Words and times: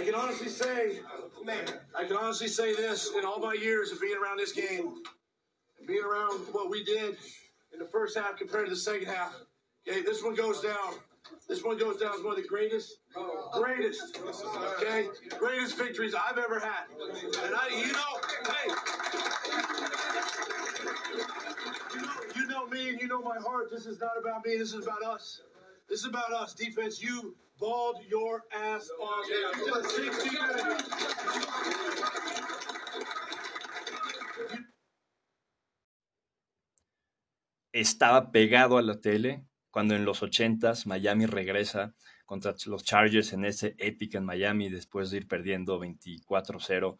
I 0.00 0.04
can 0.04 0.14
honestly 0.14 0.48
say, 0.48 1.00
I 1.94 2.04
can 2.04 2.16
honestly 2.16 2.48
say 2.48 2.74
this 2.74 3.10
in 3.18 3.26
all 3.26 3.38
my 3.38 3.52
years 3.52 3.92
of 3.92 4.00
being 4.00 4.16
around 4.16 4.38
this 4.38 4.50
game, 4.50 5.02
being 5.86 6.02
around 6.02 6.38
what 6.52 6.70
we 6.70 6.82
did 6.82 7.18
in 7.74 7.78
the 7.78 7.84
first 7.84 8.16
half 8.16 8.38
compared 8.38 8.64
to 8.64 8.70
the 8.70 8.80
second 8.80 9.08
half. 9.08 9.34
Okay, 9.86 10.00
this 10.00 10.24
one 10.24 10.34
goes 10.34 10.62
down. 10.62 10.94
This 11.50 11.62
one 11.62 11.76
goes 11.76 11.98
down 12.00 12.14
as 12.14 12.24
one 12.24 12.34
of 12.34 12.42
the 12.42 12.48
greatest, 12.48 13.00
greatest, 13.52 14.18
okay, 14.80 15.06
greatest 15.38 15.76
victories 15.76 16.14
I've 16.14 16.38
ever 16.38 16.58
had. 16.58 16.84
And 17.44 17.54
I, 17.54 17.68
you 17.68 17.92
know, 17.92 18.20
hey, 18.46 18.72
you 21.94 22.00
know, 22.00 22.12
you 22.36 22.46
know 22.46 22.66
me 22.68 22.88
and 22.88 22.98
you 22.98 23.06
know 23.06 23.20
my 23.20 23.36
heart. 23.36 23.70
This 23.70 23.84
is 23.84 24.00
not 24.00 24.12
about 24.18 24.46
me. 24.46 24.56
This 24.56 24.72
is 24.72 24.82
about 24.86 25.02
us. 25.02 25.42
This 25.90 26.00
is 26.00 26.06
about 26.06 26.32
us. 26.32 26.54
Defense, 26.54 27.02
you 27.02 27.34
balled 27.60 27.98
your 28.08 28.42
ass 28.52 28.88
off. 29.00 29.26
You 29.28 29.70
put 29.70 29.84
60 29.84 30.32
minutes. 30.32 30.90
estaba 37.72 38.32
pegado 38.32 38.78
a 38.78 38.82
la 38.82 39.00
tele 39.00 39.46
cuando 39.70 39.94
en 39.94 40.04
los 40.04 40.22
80s 40.22 40.86
Miami 40.86 41.26
regresa 41.26 41.94
contra 42.26 42.54
los 42.66 42.84
Chargers 42.84 43.32
en 43.32 43.44
ese 43.44 43.74
épica 43.78 44.18
en 44.18 44.24
Miami 44.24 44.68
después 44.68 45.10
de 45.10 45.18
ir 45.18 45.28
perdiendo 45.28 45.80
24-0 45.80 46.98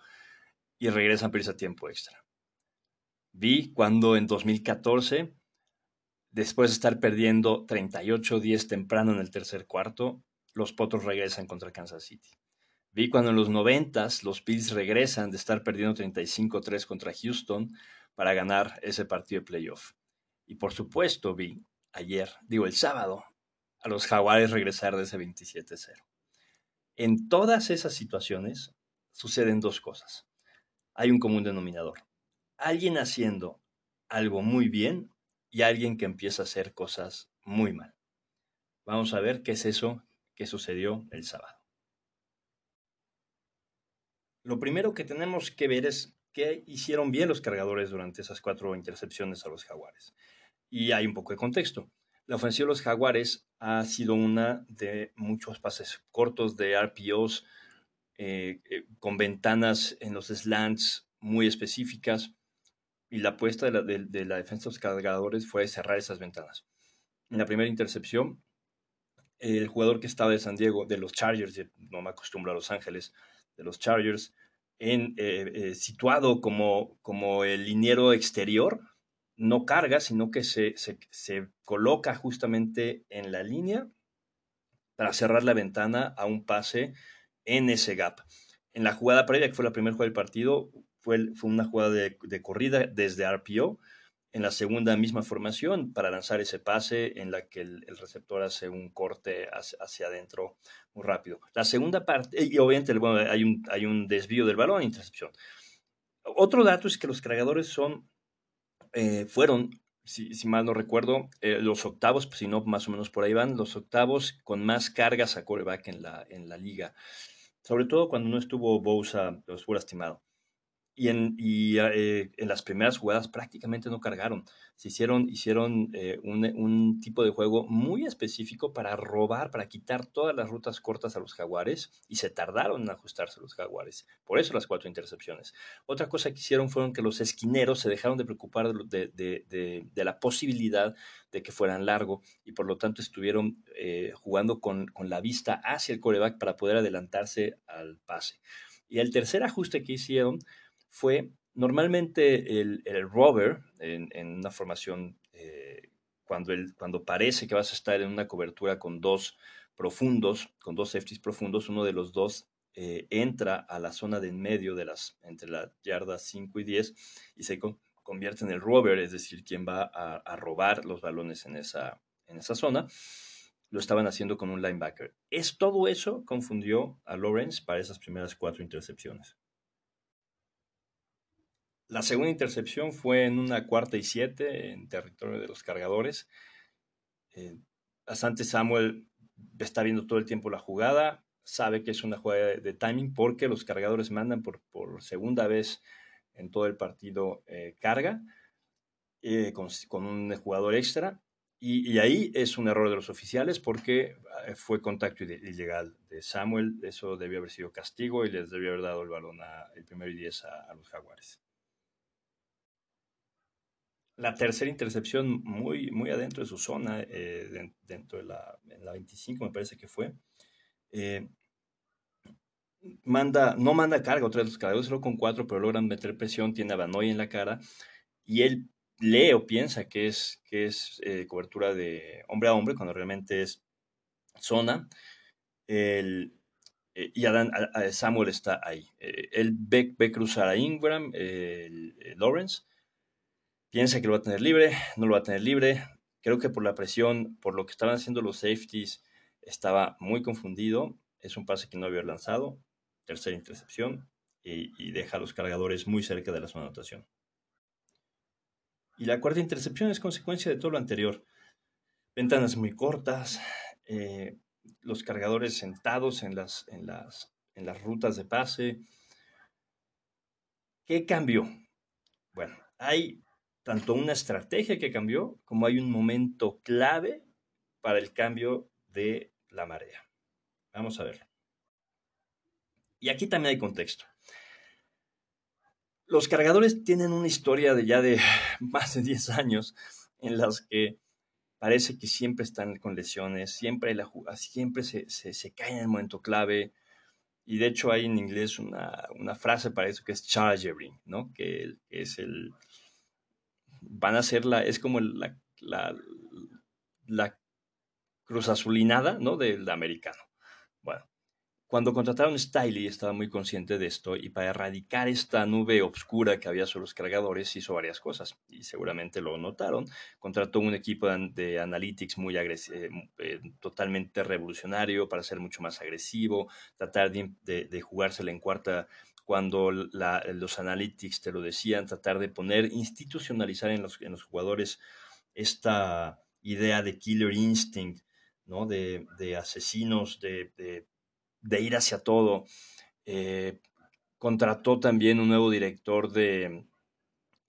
y 0.79 0.89
regresan 0.91 1.33
a 1.35 1.57
tiempo 1.57 1.89
extra. 1.89 2.25
Vi 3.33 3.73
cuando 3.73 4.17
en 4.17 4.27
2014, 4.27 5.35
después 6.31 6.71
de 6.71 6.75
estar 6.75 7.01
perdiendo 7.01 7.67
38-10 7.67 8.69
temprano 8.69 9.13
en 9.13 9.19
el 9.19 9.31
tercer 9.31 9.67
cuarto, 9.67 10.23
los 10.53 10.73
Potros 10.73 11.05
regresan 11.05 11.47
contra 11.47 11.73
Kansas 11.73 12.05
City. 12.05 12.31
Vi 12.93 13.09
cuando 13.09 13.31
en 13.31 13.37
los 13.37 13.49
90 13.49 14.09
los 14.25 14.45
Bills 14.45 14.73
regresan 14.73 15.31
de 15.31 15.37
estar 15.37 15.63
perdiendo 15.63 15.95
35-3 15.95 16.87
contra 16.87 17.13
Houston 17.13 17.73
para 18.15 18.35
ganar 18.35 18.81
ese 18.83 19.05
partido 19.05 19.41
de 19.41 19.47
playoff. 19.47 19.93
Y 20.47 20.57
por 20.57 20.73
supuesto 20.73 21.35
vi 21.35 21.65
ayer, 21.93 22.31
digo 22.43 22.67
el 22.67 22.75
sábado, 22.75 23.25
a 23.81 23.89
los 23.89 24.07
Jaguares 24.07 24.51
regresar 24.51 24.97
de 24.97 25.05
ese 25.05 25.19
27-0. 25.19 25.95
En 26.97 27.29
todas 27.29 27.71
esas 27.71 27.95
situaciones 27.95 28.75
suceden 29.13 29.61
dos 29.61 29.81
cosas. 29.81 30.27
Hay 30.95 31.11
un 31.11 31.19
común 31.19 31.45
denominador. 31.45 32.05
Alguien 32.57 32.99
haciendo 32.99 33.63
algo 34.09 34.43
muy 34.43 34.69
bien 34.69 35.15
y 35.49 35.63
alguien 35.63 35.97
que 35.97 36.05
empieza 36.05 36.43
a 36.43 36.45
hacer 36.45 36.75
cosas 36.75 37.31
muy 37.45 37.73
mal. 37.73 37.95
Vamos 38.85 39.15
a 39.15 39.21
ver 39.21 39.43
qué 39.43 39.53
es 39.53 39.65
eso 39.65 40.05
que 40.41 40.47
sucedió 40.47 41.07
el 41.11 41.25
sábado. 41.25 41.55
Lo 44.43 44.59
primero 44.59 44.95
que 44.95 45.05
tenemos 45.05 45.51
que 45.51 45.69
ver 45.69 45.85
es 45.85 46.17
qué 46.33 46.65
hicieron 46.67 47.11
bien 47.11 47.29
los 47.29 47.43
cargadores 47.43 47.91
durante 47.91 48.23
esas 48.23 48.41
cuatro 48.41 48.75
intercepciones 48.75 49.45
a 49.45 49.51
los 49.51 49.67
jaguares. 49.67 50.15
Y 50.71 50.93
hay 50.93 51.07
un 51.07 51.13
poco 51.13 51.35
de 51.35 51.37
contexto. 51.37 51.93
La 52.25 52.37
ofensiva 52.37 52.65
de 52.65 52.69
los 52.69 52.81
Jaguares 52.81 53.47
ha 53.59 53.85
sido 53.85 54.15
una 54.15 54.65
de 54.71 55.13
muchos 55.15 55.61
pases 55.61 56.03
cortos 56.11 56.57
de 56.57 56.75
RPOs 56.81 57.45
eh, 58.17 58.63
eh, 58.71 58.87
con 58.99 59.19
ventanas 59.19 59.99
en 60.01 60.15
los 60.15 60.29
slants 60.29 61.07
muy 61.21 61.49
específicas 61.49 62.33
y 63.11 63.19
la 63.19 63.31
apuesta 63.31 63.67
de 63.67 63.73
la, 63.73 63.83
de 63.83 64.25
la, 64.25 64.37
defensa 64.37 64.71
de 64.71 64.71
los 64.71 64.79
cargadores 64.79 65.47
fue 65.47 65.69
cerrar 65.69 65.99
esas 65.99 66.19
ventanas. 66.19 66.65
En 67.29 67.37
la 67.37 67.45
primera 67.45 67.69
intercepción, 67.69 68.43
el 69.41 69.67
jugador 69.69 70.01
que 70.01 70.07
estaba 70.07 70.31
de 70.31 70.39
San 70.39 70.57
Diego, 70.57 70.87
de 70.87 70.99
los 70.99 71.13
Chargers, 71.13 71.61
no 71.91 72.03
me 72.03 72.11
acostumbro 72.11 72.53
a 72.53 72.55
Los 72.55 72.71
Ángeles, 72.71 73.13
de 73.57 73.65
los 73.65 73.79
Chargers, 73.79 74.35
en, 74.79 75.15
eh, 75.19 75.75
situado 75.75 76.41
como, 76.41 76.99
como 77.03 77.45
el 77.45 77.65
liniero 77.65 78.13
exterior, 78.13 78.81
no 79.41 79.65
carga, 79.65 80.01
sino 80.01 80.31
que 80.31 80.45
se, 80.45 80.75
coloca 81.65 82.15
justamente 82.15 83.07
en 83.09 83.33
la 83.33 83.43
línea 83.43 83.89
para 84.97 85.15
cerrar 85.15 85.45
la 85.45 85.55
ventana 85.55 86.15
a 86.19 86.27
un 86.27 86.45
pase 86.45 86.93
en 87.47 87.71
ese 87.71 87.95
gap. 87.95 88.21
En 88.75 88.85
la 88.85 88.93
jugada 88.93 89.25
previa, 89.25 89.49
que 89.49 89.55
fue 89.55 89.65
la 89.65 89.73
primera 89.73 89.95
jugada 89.95 90.09
del 90.09 90.13
partido, 90.13 90.71
fue, 90.99 91.33
fue 91.35 91.49
una 91.49 91.65
jugada 91.65 91.91
de, 91.91 92.43
corrida 92.43 92.87
desde 92.87 93.25
RPO. 93.25 93.79
En 94.33 94.43
la 94.43 94.53
segunda, 94.53 94.97
misma 94.97 95.23
formación 95.23 95.93
para 95.93 96.11
lanzar 96.11 96.41
ese 96.41 96.61
pase 96.61 97.21
en 97.21 97.33
la 97.33 97.49
que 97.49 97.63
el, 97.63 97.85
receptor 97.99 98.43
hace 98.43 98.69
un 98.69 98.91
corte 98.91 99.49
hacia, 99.53 100.07
adentro 100.07 100.57
muy 100.95 101.05
rápido. 101.05 101.41
La 101.53 101.65
segunda 101.65 102.05
parte, 102.05 102.45
y 102.45 102.59
obviamente 102.59 102.93
hay, 103.29 103.43
un, 103.43 103.65
hay 103.69 103.87
un 103.87 104.07
desvío 104.07 104.47
del 104.47 104.57
balón, 104.57 104.85
intercepción. 104.85 105.33
Otro 106.23 106.63
dato 106.63 106.87
es 106.87 106.97
que 106.97 107.09
los 107.09 107.21
cargadores 107.21 107.67
son 107.67 108.09
eh, 108.93 109.27
fueron, 109.27 109.81
si, 110.05 110.33
mal 110.47 110.65
no 110.65 110.75
recuerdo, 110.75 111.29
eh, 111.41 111.59
los 111.61 111.85
octavos, 111.85 112.27
pues, 112.27 112.39
si 112.39 112.49
no, 112.49 112.65
más 112.65 112.89
o 112.89 112.91
menos 112.91 113.11
por 113.11 113.25
ahí 113.25 113.35
van, 113.35 113.57
los 113.57 113.77
octavos 113.77 114.39
con 114.45 114.65
más 114.65 114.91
cargas 114.91 115.37
a 115.37 115.45
coreback 115.45 115.89
en 115.89 116.03
la, 116.03 116.27
en 116.29 116.49
la 116.49 116.57
liga. 116.57 116.95
Sobre 117.63 117.85
todo 117.85 118.09
cuando 118.09 118.29
no 118.31 118.39
estuvo 118.39 118.81
Bosa, 118.81 119.43
estuvo 119.47 119.75
lastimado 119.75 120.23
y, 121.01 121.79
eh, 121.79 122.31
en 122.37 122.49
las 122.49 122.61
primeras 122.63 122.99
jugadas 122.99 123.29
prácticamente 123.29 123.89
no 123.89 124.01
cargaron. 124.01 124.45
Se 124.77 124.89
hicieron, 124.89 125.31
hicieron 125.31 125.91
eh, 125.95 126.19
un, 126.23 127.01
tipo 127.01 127.25
de 127.25 127.31
juego 127.31 127.67
muy 127.67 128.05
específico 128.05 128.75
para 128.75 128.97
robar, 128.97 129.51
para 129.51 129.67
quitar 129.69 130.05
todas 130.05 130.37
las 130.37 130.51
rutas 130.51 130.81
cortas 130.81 131.17
a 131.17 131.21
los 131.21 131.33
jaguares 131.33 131.91
y 132.07 132.17
se 132.17 132.29
tardaron 132.29 132.83
en 132.83 132.91
ajustarse 132.91 133.41
los 133.41 133.55
jaguares. 133.55 134.07
Por 134.25 134.39
eso 134.39 134.53
las 134.53 134.67
cuatro 134.67 134.89
intercepciones. 134.89 135.55
Otra 135.87 136.09
cosa 136.09 136.31
que 136.31 136.39
hicieron 136.39 136.69
fueron 136.69 136.93
que 136.93 137.03
los 137.03 137.21
esquineros 137.23 137.81
se 137.81 137.89
dejaron 137.89 138.19
de 138.19 138.27
preocupar 138.27 138.71
de 138.75 139.91
la 139.95 140.21
posibilidad 140.21 140.95
de 141.33 141.43
que 141.43 141.53
fueran 141.53 141.87
largo 141.87 142.23
y 142.45 142.53
por 142.53 142.67
lo 142.67 142.77
tanto 142.77 143.01
estuvieron 143.01 143.65
eh, 143.77 144.13
jugando 144.15 144.61
con, 144.61 144.87
con 144.89 145.09
la 145.09 145.21
vista 145.21 145.61
hacia 145.65 145.95
el 145.95 146.01
coreback 146.01 146.39
para 146.39 146.57
poder 146.57 146.77
adelantarse 146.77 147.57
al 147.67 147.99
pase. 148.05 148.41
Y 148.91 148.99
el 148.99 149.13
tercer 149.13 149.45
ajuste 149.45 149.85
que 149.85 149.93
hicieron 149.93 150.41
fue 150.91 151.31
normalmente 151.55 152.61
el, 152.61 152.83
el 152.85 153.09
rover 153.09 153.61
en, 153.79 154.27
una 154.39 154.51
formación 154.51 155.19
eh, 155.33 155.91
cuando, 156.25 156.53
el, 156.53 156.75
cuando 156.75 157.05
parece 157.05 157.47
que 157.47 157.55
vas 157.55 157.71
a 157.71 157.75
estar 157.75 158.01
en 158.01 158.11
una 158.11 158.29
cobertura 158.29 158.79
con 158.79 159.01
dos 159.01 159.39
profundos, 159.77 160.49
con 160.61 160.75
dos 160.75 160.91
safeties 160.91 161.21
profundos, 161.21 161.69
uno 161.69 161.85
de 161.85 161.93
los 161.93 162.13
dos 162.13 162.49
eh, 162.75 163.07
entra 163.11 163.57
a 163.57 163.79
la 163.79 163.93
zona 163.93 164.21
de 164.21 164.29
en 164.29 164.41
medio 164.41 164.75
de 164.75 164.85
las, 164.85 165.19
entre 165.23 165.49
las 165.49 165.71
yardas 165.83 166.23
5 166.27 166.61
y 166.61 166.65
10 166.65 166.95
y 167.37 167.43
se 167.43 167.59
convierte 168.03 168.45
en 168.45 168.51
el 168.53 168.61
rover, 168.61 168.99
es 168.99 169.13
decir, 169.13 169.43
quien 169.43 169.67
va 169.67 169.91
a, 169.93 170.17
a, 170.17 170.37
robar 170.37 170.85
los 170.85 171.01
balones 171.01 171.47
en 171.47 171.57
esa, 171.57 172.01
en 172.27 172.39
esa 172.39 172.55
zona. 172.55 172.87
Lo 173.71 173.81
estaban 173.81 174.07
haciendo 174.07 174.37
con 174.37 174.51
un 174.51 174.63
linebacker. 174.63 175.15
Es 175.31 175.59
todo 175.59 175.89
eso 175.89 176.25
confundió 176.25 177.01
a 177.05 177.17
Lawrence 177.17 177.63
para 177.65 177.81
esas 177.81 177.99
primeras 177.99 178.35
cuatro 178.35 178.63
intercepciones. 178.63 179.37
La 181.91 182.03
segunda 182.03 182.31
intercepción 182.31 182.93
fue 182.93 183.25
en 183.25 183.41
una 183.41 183.67
cuarta 183.67 183.97
y 183.97 184.05
siete 184.05 184.71
en 184.71 184.89
territorio 184.89 185.41
de 185.41 185.49
los 185.49 185.65
cargadores. 185.65 186.29
Eh, 187.35 187.59
Asante 188.07 188.45
Samuel 188.45 189.09
está 189.59 189.83
viendo 189.83 190.07
todo 190.07 190.21
el 190.21 190.25
tiempo 190.25 190.51
la 190.51 190.61
jugada, 190.61 191.25
sabe 191.43 191.83
que 191.83 191.91
es 191.91 192.05
una 192.05 192.17
jugada 192.17 192.55
de, 192.55 192.75
timing 192.75 193.13
porque 193.13 193.49
los 193.49 193.65
cargadores 193.65 194.13
mandan 194.13 194.45
por, 194.45 194.61
por, 194.71 195.03
segunda 195.03 195.49
vez 195.49 195.83
en 196.35 196.53
todo 196.53 196.67
el 196.67 196.77
partido 196.77 197.43
eh, 197.49 197.75
carga 197.81 198.23
eh, 199.23 199.53
con, 199.53 200.07
un 200.07 200.37
jugador 200.37 200.77
extra. 200.77 201.21
Y, 201.59 201.99
ahí 201.99 202.31
es 202.37 202.57
un 202.57 202.69
error 202.69 202.89
de 202.89 202.95
los 202.95 203.11
oficiales 203.11 203.59
porque 203.59 204.17
eh, 204.47 204.55
fue 204.55 204.81
contacto 204.81 205.25
ilegal 205.25 205.97
de 206.09 206.23
Samuel. 206.23 206.79
Eso 206.85 207.17
debió 207.17 207.39
haber 207.39 207.51
sido 207.51 207.73
castigo 207.73 208.25
y 208.25 208.31
les 208.31 208.49
debió 208.49 208.69
haber 208.71 208.83
dado 208.83 209.03
el 209.03 209.09
balón 209.09 209.41
a, 209.43 209.73
el 209.75 209.85
primero 209.85 210.13
y 210.13 210.15
diez 210.15 210.45
a 210.45 210.73
los 210.75 210.89
jaguares 210.89 211.41
la 214.21 214.35
tercera 214.35 214.71
intercepción 214.71 215.43
muy, 215.43 215.91
muy 215.91 216.11
adentro 216.11 216.43
de 216.43 216.49
su 216.49 216.59
zona, 216.59 217.01
eh, 217.09 217.73
dentro 217.83 218.19
de 218.19 218.25
la, 218.25 218.59
la 218.83 218.93
25 218.93 219.47
me 219.47 219.51
parece 219.51 219.79
que 219.79 219.89
fue. 219.89 220.13
Eh, 220.93 221.27
manda, 223.03 223.57
no 223.57 223.73
manda 223.73 224.03
carga 224.03 224.27
otra 224.27 224.43
vez 224.43 224.51
los 224.51 224.59
cargadores 224.59 224.89
solo 224.89 225.01
con 225.01 225.17
cuatro, 225.17 225.47
pero 225.47 225.61
logran 225.61 225.89
meter 225.89 226.19
presión, 226.19 226.53
tiene 226.53 226.75
a 226.75 226.77
Banoy 226.77 227.09
en 227.09 227.17
la 227.17 227.31
cara 227.31 227.61
y 228.27 228.43
él 228.43 228.69
lee 228.99 229.33
o 229.33 229.47
piensa 229.47 229.89
que 229.89 230.07
es, 230.07 230.43
que 230.45 230.67
es 230.67 231.01
eh, 231.03 231.27
cobertura 231.27 231.73
de 231.73 232.25
hombre 232.29 232.51
a 232.51 232.55
hombre 232.55 232.75
cuando 232.75 232.93
realmente 232.93 233.41
es 233.41 233.63
zona. 234.39 234.87
El, 235.67 236.35
y 236.95 237.25
Adán, 237.25 237.53
Samuel 237.93 238.29
está 238.29 238.61
ahí. 238.63 238.87
él 238.99 239.55
ve, 239.57 239.95
ve, 239.97 240.13
cruzar 240.13 240.49
a 240.49 240.57
Ingram, 240.57 241.13
Lawrence, 242.17 242.65
piensa 243.71 244.01
que 244.01 244.07
lo 244.07 244.13
va 244.13 244.19
a 244.19 244.23
tener 244.23 244.41
libre, 244.41 244.77
no 244.97 245.07
lo 245.07 245.13
va 245.13 245.21
a 245.21 245.23
tener 245.23 245.43
libre. 245.43 245.85
Creo 246.23 246.39
que 246.39 246.51
por 246.51 246.63
la 246.63 246.75
presión, 246.75 247.37
por 247.41 247.55
lo 247.55 247.65
que 247.65 247.73
estaban 247.73 247.95
haciendo 247.95 248.21
los 248.21 248.39
safeties, 248.39 249.03
estaba 249.41 249.97
muy 250.01 250.23
confundido. 250.23 250.99
Es 251.21 251.37
un 251.37 251.47
pase 251.47 251.69
que 251.69 251.79
no 251.79 251.87
había 251.87 252.03
lanzado. 252.03 252.61
tercera 253.05 253.37
intercepción 253.37 254.09
y, 254.43 254.93
deja 254.93 255.17
a 255.17 255.21
los 255.21 255.35
cargadores 255.35 255.87
muy 255.87 256.03
cerca 256.03 256.33
de 256.33 256.41
la 256.41 256.49
zona 256.49 256.67
anotación. 256.67 257.07
Y 258.99 259.07
la 259.07 259.21
cuarta 259.21 259.41
intercepción 259.41 259.91
es 259.91 259.99
consecuencia 259.99 260.51
de 260.51 260.59
todo 260.59 260.73
lo 260.73 260.79
anterior. 260.79 261.25
Ventanas 262.15 262.57
muy 262.57 262.77
cortas, 262.77 263.41
eh, 263.87 264.39
los 264.83 265.03
cargadores 265.03 265.57
sentados 265.57 266.23
en 266.23 266.35
las, 266.35 266.67
en, 266.69 266.87
las, 266.87 267.33
en 267.55 267.67
las 267.67 267.81
rutas 267.83 268.17
de 268.17 268.25
pase. 268.25 268.81
¿Qué 270.85 271.07
cambió? 271.07 271.49
Bueno, 272.33 272.57
hay 272.79 273.23
tanto 273.63 273.95
una 273.95 274.13
estrategia 274.13 274.79
que 274.79 274.93
cambió 274.93 275.39
como 275.45 275.67
hay 275.67 275.79
un 275.79 275.91
momento 275.91 276.61
clave 276.63 277.25
para 277.81 277.99
el 277.99 278.13
cambio 278.13 278.71
de 278.89 279.33
la 279.49 279.67
marea. 279.67 280.07
Vamos 280.73 281.01
a 281.01 281.05
verlo. 281.05 281.27
Y 283.01 283.09
aquí 283.09 283.27
también 283.27 283.55
hay 283.55 283.59
contexto. 283.59 284.05
Los 286.07 286.29
cargadores 286.29 286.85
tienen 286.85 287.13
una 287.13 287.27
historia 287.27 287.75
de 287.75 287.87
ya 287.87 288.03
de 288.03 288.19
más 288.61 288.95
de 288.95 289.03
10 289.03 289.31
años 289.31 289.75
en 290.19 290.39
las 290.39 290.61
que 290.61 290.99
parece 291.59 291.99
que 291.99 292.07
siempre 292.07 292.45
están 292.45 292.77
con 292.77 292.95
lesiones, 292.95 293.53
siempre, 293.53 293.95
siempre 294.37 294.83
se, 294.83 295.53
caen 295.53 295.77
en 295.77 295.83
el 295.83 295.89
momento 295.89 296.21
clave. 296.21 296.73
Y 297.45 297.59
de 297.59 297.67
hecho 297.67 297.91
hay 297.91 298.07
en 298.07 298.19
inglés 298.19 298.59
una, 298.59 299.35
frase 299.39 299.71
para 299.71 299.89
eso 299.89 300.05
que 300.05 300.13
es 300.13 300.27
chargering, 300.27 300.99
¿no? 301.05 301.33
Que, 301.35 301.77
es 301.91 302.19
el... 302.19 302.53
Van 303.81 304.17
a 304.17 304.23
ser 304.23 304.45
la... 304.45 304.63
Es 304.65 304.79
como 304.79 305.01
la, 305.01 305.37
la, 305.61 305.97
la 307.07 307.39
cruz 308.25 308.49
azulinada, 308.49 309.19
¿no? 309.21 309.37
Del 309.37 309.69
americano. 309.69 310.23
Bueno, 310.83 311.11
cuando 311.71 311.95
contrataron 311.95 312.37
Stiley 312.37 312.89
estaba 312.89 313.13
muy 313.13 313.29
consciente 313.29 313.79
de 313.79 313.87
esto 313.87 314.17
y 314.17 314.31
para 314.31 314.49
erradicar 314.51 315.07
esta 315.07 315.47
nube 315.47 315.83
oscura 315.83 316.41
que 316.41 316.49
había 316.49 316.67
sobre 316.67 316.81
los 316.81 316.95
cargadores 316.95 317.55
hizo 317.55 317.75
varias 317.75 318.01
cosas 318.01 318.37
y 318.49 318.65
seguramente 318.65 319.21
lo 319.21 319.39
notaron. 319.39 319.87
Contrató 320.19 320.59
un 320.59 320.75
equipo 320.75 321.07
de, 321.07 321.61
analytics 321.61 322.19
muy 322.19 322.37
agresivo, 322.37 322.77
eh, 323.19 323.41
totalmente 323.61 324.25
revolucionario 324.25 325.09
para 325.09 325.23
ser 325.23 325.39
mucho 325.39 325.63
más 325.63 325.81
agresivo, 325.81 326.51
tratar 326.77 327.13
de, 327.13 327.81
jugársela 327.83 328.33
en 328.33 328.41
cuarta 328.41 328.89
cuando 329.31 329.71
los 329.71 330.59
analytics 330.59 331.21
te 331.21 331.31
lo 331.31 331.41
decían, 331.41 331.87
tratar 331.87 332.19
de 332.19 332.29
poner, 332.29 332.65
institucionalizar 332.73 333.71
en 333.71 333.81
los, 333.81 334.25
jugadores 334.25 334.81
esta 335.35 336.21
idea 336.43 336.83
de 336.83 336.99
killer 336.99 337.33
instinct, 337.33 338.03
¿no? 338.47 338.67
de, 338.67 339.07
asesinos, 339.39 340.19
de 340.21 341.61
ir 341.61 341.77
hacia 341.77 342.01
todo. 342.01 342.45
Eh, 343.07 343.61
contrató 344.19 344.81
también 344.81 345.21
un 345.21 345.29
nuevo 345.29 345.49
director 345.49 346.11
de, 346.11 346.67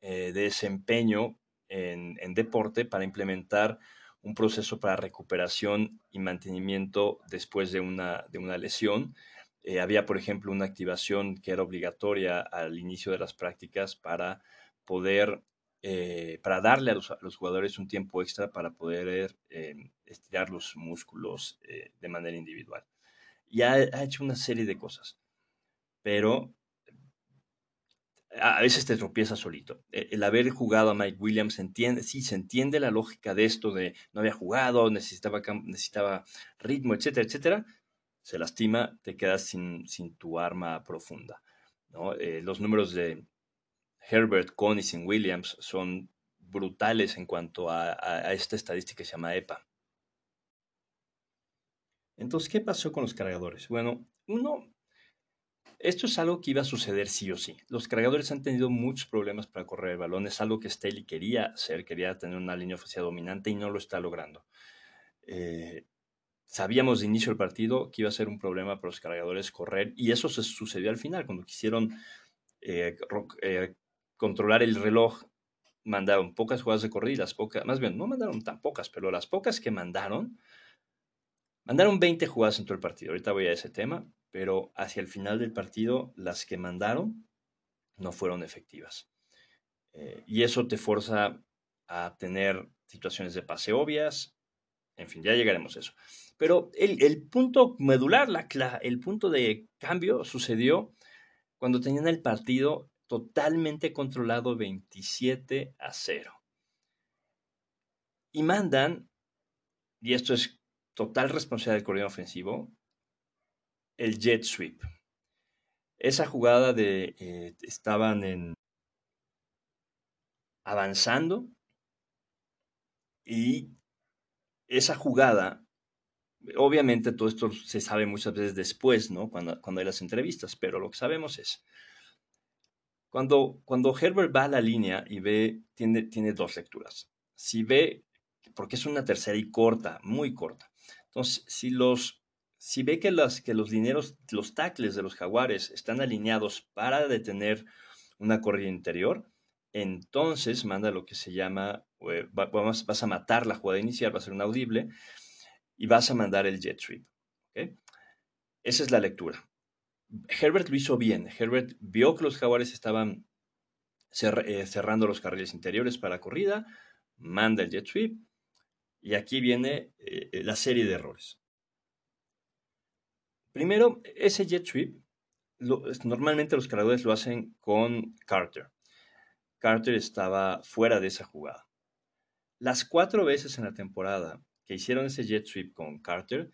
eh, 0.02 0.32
desempeño 0.36 1.40
en, 1.68 2.36
deporte 2.36 2.86
para 2.86 3.06
implementar 3.06 3.80
un 4.22 4.36
proceso 4.36 4.80
para 4.80 4.98
recuperación 4.98 6.00
y 6.12 6.20
mantenimiento 6.20 7.22
después 7.28 7.72
de 7.72 7.80
una 7.80 8.58
lesión. 8.60 9.16
Eh, 9.64 9.80
había, 9.80 10.06
por 10.06 10.18
ejemplo, 10.18 10.52
una 10.52 10.66
activación 10.66 11.38
que 11.38 11.52
era 11.52 11.64
obligatoria 11.64 12.42
al 12.42 12.80
inicio 12.80 13.12
de 13.12 13.20
las 13.20 13.34
prácticas 13.34 13.96
para 13.96 14.42
poder, 14.86 15.44
para 16.44 16.62
darle 16.62 16.92
a 16.92 16.96
los, 16.96 17.36
jugadores 17.36 17.80
un 17.80 17.88
tiempo 17.88 18.22
extra 18.22 18.52
para 18.52 18.72
poder 18.72 19.36
estirar 20.06 20.50
los 20.52 20.76
músculos 20.76 21.60
de 22.00 22.10
manera 22.10 22.38
individual 22.38 22.86
y 23.52 23.62
ha, 23.64 24.04
hecho 24.04 24.24
una 24.24 24.36
serie 24.36 24.66
de 24.66 24.78
cosas. 24.78 25.20
Pero 26.02 26.56
a 28.40 28.62
veces 28.62 28.86
te 28.86 28.96
tropiezas 28.96 29.40
solito. 29.40 29.84
E, 29.92 30.08
el 30.12 30.24
haber 30.24 30.50
jugado 30.50 30.92
a 30.92 30.96
Mike 30.96 31.18
Williams, 31.20 31.60
entiende, 31.60 32.02
sí, 32.02 32.22
se 32.22 32.36
entiende 32.36 32.80
la 32.80 32.92
lógica 32.92 33.36
de 33.36 33.46
esto 33.46 33.74
de 33.74 33.94
no 34.14 34.22
había 34.22 34.32
jugado, 34.32 34.90
necesitaba, 34.90 35.42
necesitaba 35.66 36.24
ritmo, 36.60 36.96
etcétera, 36.96 37.26
etcétera. 37.28 37.66
Se 38.22 38.38
lastima, 38.38 38.98
te 39.02 39.18
quedas 39.18 39.46
sin, 39.46 39.88
sin 39.88 40.16
tu 40.16 40.40
arma 40.40 40.84
profunda. 40.84 41.42
¿no? 41.90 42.14
Eh, 42.14 42.42
los 42.42 42.60
números 42.60 42.94
de 42.94 43.26
Herbert, 44.10 44.54
Connis 44.56 44.94
y 44.94 44.98
Williams 44.98 45.58
son 45.60 46.10
brutales 46.40 47.18
en 47.18 47.26
cuanto 47.26 47.70
a, 47.70 47.98
a, 48.00 48.34
esta 48.34 48.56
estadística 48.56 48.98
que 48.98 49.06
se 49.06 49.12
llama 49.12 49.36
EPA. 49.36 49.66
Entonces, 52.18 52.50
¿qué 52.50 52.62
pasó 52.62 52.92
con 52.92 53.04
los 53.04 53.14
cargadores? 53.14 53.68
Bueno, 53.68 54.06
uno, 54.28 54.72
esto 55.84 56.06
es 56.06 56.20
algo 56.20 56.42
que 56.42 56.52
iba 56.52 56.62
a 56.62 56.66
suceder 56.66 57.08
sí 57.08 57.32
o 57.32 57.38
sí. 57.38 57.58
Los 57.68 57.88
cargadores 57.88 58.32
han 58.32 58.44
tenido 58.44 58.70
muchos 58.70 59.08
problemas 59.08 59.48
para 59.48 59.66
correr 59.66 59.94
el 59.94 59.98
balón. 59.98 60.28
Es 60.28 60.40
algo 60.40 60.60
que 60.60 60.70
Staley 60.70 61.06
quería 61.06 61.46
hacer, 61.46 61.86
quería 61.86 62.20
tener 62.20 62.38
una 62.38 62.56
línea 62.56 62.76
oficial 62.76 63.06
dominante 63.06 63.50
y 63.50 63.56
no 63.56 63.72
lo 63.72 63.80
está 63.80 64.00
logrando. 64.00 64.46
Eh, 65.24 65.88
sabíamos 66.52 67.00
de 67.00 67.06
inicio 67.06 67.30
del 67.32 67.38
partido 67.38 67.90
que 67.90 68.02
iba 68.02 68.10
a 68.10 68.12
ser 68.12 68.28
un 68.28 68.38
problema 68.38 68.76
para 68.76 68.90
los 68.90 69.00
cargadores 69.00 69.52
correr 69.52 69.94
y 69.96 70.12
eso 70.12 70.28
se 70.28 70.44
sucedió 70.44 70.90
al 70.90 70.98
final, 70.98 71.26
cuando 71.26 71.46
quisieron 71.46 71.96
eh, 72.60 72.98
eh, 73.42 73.76
controlar 74.18 74.62
el 74.62 74.76
reloj, 74.76 75.24
mandaron 75.86 76.36
pocas 76.36 76.62
jugadas 76.62 76.82
de 76.82 76.90
corrida 76.90 77.26
pocas, 77.36 77.66
más 77.66 77.80
bien, 77.80 77.98
no 77.98 78.06
mandaron 78.06 78.42
tan 78.44 78.60
pocas, 78.60 78.90
pero 78.90 79.12
las 79.12 79.28
pocas 79.28 79.60
que 79.60 79.72
mandaron 79.72 80.38
Mandaron 81.64 82.00
20 82.00 82.26
jugadas 82.28 82.60
en 82.60 82.66
todo 82.66 82.74
el 82.74 82.80
partido. 82.80 83.12
Ahorita 83.12 83.32
voy 83.32 83.48
a 83.48 83.52
ese 83.52 83.70
tema, 83.70 84.06
pero 84.32 84.72
hacia 84.76 85.02
el 85.02 85.08
final 85.08 85.40
del 85.40 85.54
partido, 85.54 86.12
las 86.16 86.46
que 86.46 86.58
mandaron 86.58 87.28
no 87.98 88.12
fueron 88.12 88.44
efectivas. 88.44 89.10
Eh, 89.94 90.24
y 90.26 90.44
eso 90.44 90.68
te 90.68 90.78
forza 90.78 91.44
a 91.88 92.16
tener 92.18 92.68
situaciones 92.88 93.34
de 93.34 93.44
pase 93.44 93.74
obvias. 93.74 94.36
En 94.98 95.08
fin, 95.08 95.24
ya 95.24 95.34
llegaremos 95.34 95.76
a 95.76 95.80
eso. 95.80 95.94
Pero 96.38 96.72
el, 96.74 97.24
punto 97.30 97.76
medular, 97.80 98.30
la, 98.30 98.48
el 98.82 99.00
punto 99.00 99.30
de 99.30 99.68
cambio 99.80 100.24
sucedió 100.24 100.94
cuando 101.58 101.80
tenían 101.80 102.08
el 102.08 102.22
partido 102.22 102.90
totalmente 103.08 103.94
controlado 103.94 104.56
27 104.56 105.76
a 105.78 105.94
0. 105.94 106.34
Y 108.34 108.44
mandan, 108.44 109.10
y 110.02 110.14
esto 110.14 110.34
es 110.34 110.60
total 110.96 111.30
responsabilidad 111.30 111.76
del 111.76 111.84
coordinador 111.84 112.12
ofensivo, 112.12 112.72
el 113.98 114.18
jet 114.18 114.44
sweep. 114.44 114.82
Esa 116.00 116.26
jugada 116.26 116.74
de 116.74 117.16
eh, 117.20 117.56
estaban 117.62 118.24
en 118.24 118.54
avanzando 120.66 121.48
y 123.26 123.70
esa 124.78 124.96
jugada, 124.96 125.66
obviamente 126.56 127.12
todo 127.12 127.28
esto 127.28 127.52
se 127.52 127.82
sabe 127.82 128.06
muchas 128.06 128.34
veces 128.34 128.56
después, 128.56 129.12
¿no? 129.12 129.30
Cuando, 129.30 129.62
cuando 129.62 129.80
hay 129.80 129.86
las 129.86 130.02
entrevistas, 130.02 130.56
pero 130.56 130.80
lo 130.80 130.90
que 130.90 130.98
sabemos 130.98 131.38
es, 131.40 131.64
cuando, 133.10 133.62
cuando 133.66 133.98
Herbert 133.98 134.34
va 134.36 134.46
a 134.46 134.48
la 134.48 134.62
línea 134.62 135.04
y 135.08 135.20
ve, 135.20 135.62
tiene, 135.76 136.04
tiene 136.04 136.32
dos 136.34 136.56
lecturas. 136.56 137.12
Si 137.36 137.64
ve, 137.64 138.06
porque 138.56 138.78
es 138.78 138.86
una 138.86 139.04
tercera 139.04 139.38
y 139.38 139.52
corta, 139.52 140.00
muy 140.04 140.34
corta. 140.34 140.72
Entonces, 141.08 141.44
si 141.48 141.70
los 141.70 142.22
si 142.58 142.84
ve 142.84 143.00
que, 143.00 143.10
las, 143.10 143.42
que 143.42 143.56
los 143.56 143.72
dineros, 143.72 144.20
los 144.30 144.54
tackles 144.54 144.94
de 144.94 145.02
los 145.02 145.16
jaguares 145.16 145.72
están 145.72 146.00
alineados 146.00 146.62
para 146.76 147.08
detener 147.08 147.66
una 148.20 148.40
corrida 148.40 148.70
interior, 148.70 149.28
entonces 149.74 150.64
manda 150.64 150.92
lo 150.92 151.08
que 151.08 151.16
se 151.16 151.34
llama, 151.34 151.88
eh, 152.10 152.28
vas 152.32 153.04
a 153.04 153.08
matar 153.08 153.46
la 153.46 153.56
jugada 153.56 153.80
inicial, 153.80 154.14
va 154.14 154.20
a 154.20 154.22
ser 154.22 154.34
un 154.34 154.42
audible, 154.42 154.90
y 155.78 155.88
vas 155.88 156.10
a 156.12 156.16
mandar 156.16 156.46
el 156.48 156.60
jet 156.60 156.80
sweep. 156.80 157.06
Esa 158.64 158.84
es 158.84 158.92
la 158.92 159.00
lectura. 159.00 159.48
Herbert 160.28 160.70
lo 160.70 160.76
hizo 160.76 160.98
bien. 160.98 161.28
Herbert 161.28 161.76
vio 161.80 162.16
que 162.16 162.24
los 162.24 162.38
jaguares 162.38 162.74
estaban 162.74 163.26
eh, 164.46 164.66
cerrando 164.66 165.08
los 165.08 165.22
carriles 165.22 165.54
interiores 165.54 165.98
para 165.98 166.20
corrida, 166.20 166.66
manda 167.18 167.64
el 167.64 167.70
jet 167.70 167.88
sweep, 167.88 168.18
y 169.02 169.16
aquí 169.16 169.42
viene 169.42 169.94
eh, 169.98 170.44
la 170.44 170.56
serie 170.56 170.86
de 170.86 170.94
errores. 170.94 171.40
Primero, 173.52 174.02
ese 174.16 174.46
jet 174.46 174.66
sweep, 174.66 175.02
normalmente 176.04 176.56
los 176.56 176.68
cargadores 176.68 177.04
lo 177.04 177.12
hacen 177.12 177.56
con 177.60 178.16
Carter. 178.26 178.70
Carter 179.60 179.96
estaba 179.96 180.62
fuera 180.64 181.00
de 181.00 181.08
esa 181.08 181.24
jugada. 181.24 181.68
Las 182.62 182.86
cuatro 182.86 183.26
veces 183.26 183.58
en 183.58 183.64
la 183.64 183.74
temporada 183.74 184.40
que 184.68 184.76
hicieron 184.76 185.08
ese 185.08 185.24
jet 185.24 185.48
sweep 185.48 185.74
con 185.74 186.00
Carter, 186.00 186.52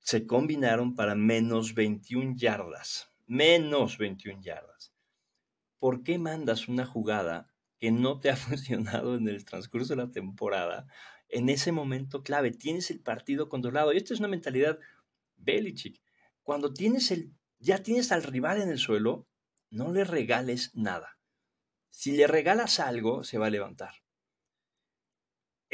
se 0.00 0.26
combinaron 0.26 0.96
para 0.96 1.14
menos 1.14 1.76
21 1.76 2.34
yardas. 2.36 3.14
Menos 3.24 3.96
21 3.96 4.42
yardas. 4.42 4.92
¿Por 5.78 6.02
qué 6.02 6.18
mandas 6.18 6.66
una 6.66 6.84
jugada 6.84 7.54
que 7.78 7.92
no 7.92 8.18
te 8.18 8.28
ha 8.28 8.36
funcionado 8.48 9.14
en 9.14 9.28
el 9.28 9.44
transcurso 9.44 9.94
de 9.94 10.02
la 10.02 10.10
temporada 10.10 10.88
en 11.28 11.48
ese 11.48 11.70
momento 11.70 12.24
clave. 12.24 12.50
Tienes 12.50 12.90
el 12.90 12.98
partido 12.98 13.48
controlado. 13.48 13.92
Y 13.92 13.98
esta 13.98 14.14
es 14.14 14.18
una 14.18 14.28
mentalidad 14.28 14.80
Belichick. 15.36 16.02
Cuando 16.42 16.74
tienes 16.74 17.12
el, 17.12 17.32
ya 17.60 17.84
tienes 17.84 18.10
al 18.10 18.24
rival 18.24 18.60
en 18.60 18.68
el 18.68 18.78
suelo, 18.78 19.28
no 19.70 19.92
le 19.92 20.02
regales 20.02 20.74
nada. 20.74 21.20
Si 21.90 22.16
le 22.16 22.26
regalas 22.26 22.80
algo, 22.80 23.22
se 23.22 23.38
va 23.38 23.46
a 23.46 23.50
levantar. 23.50 24.03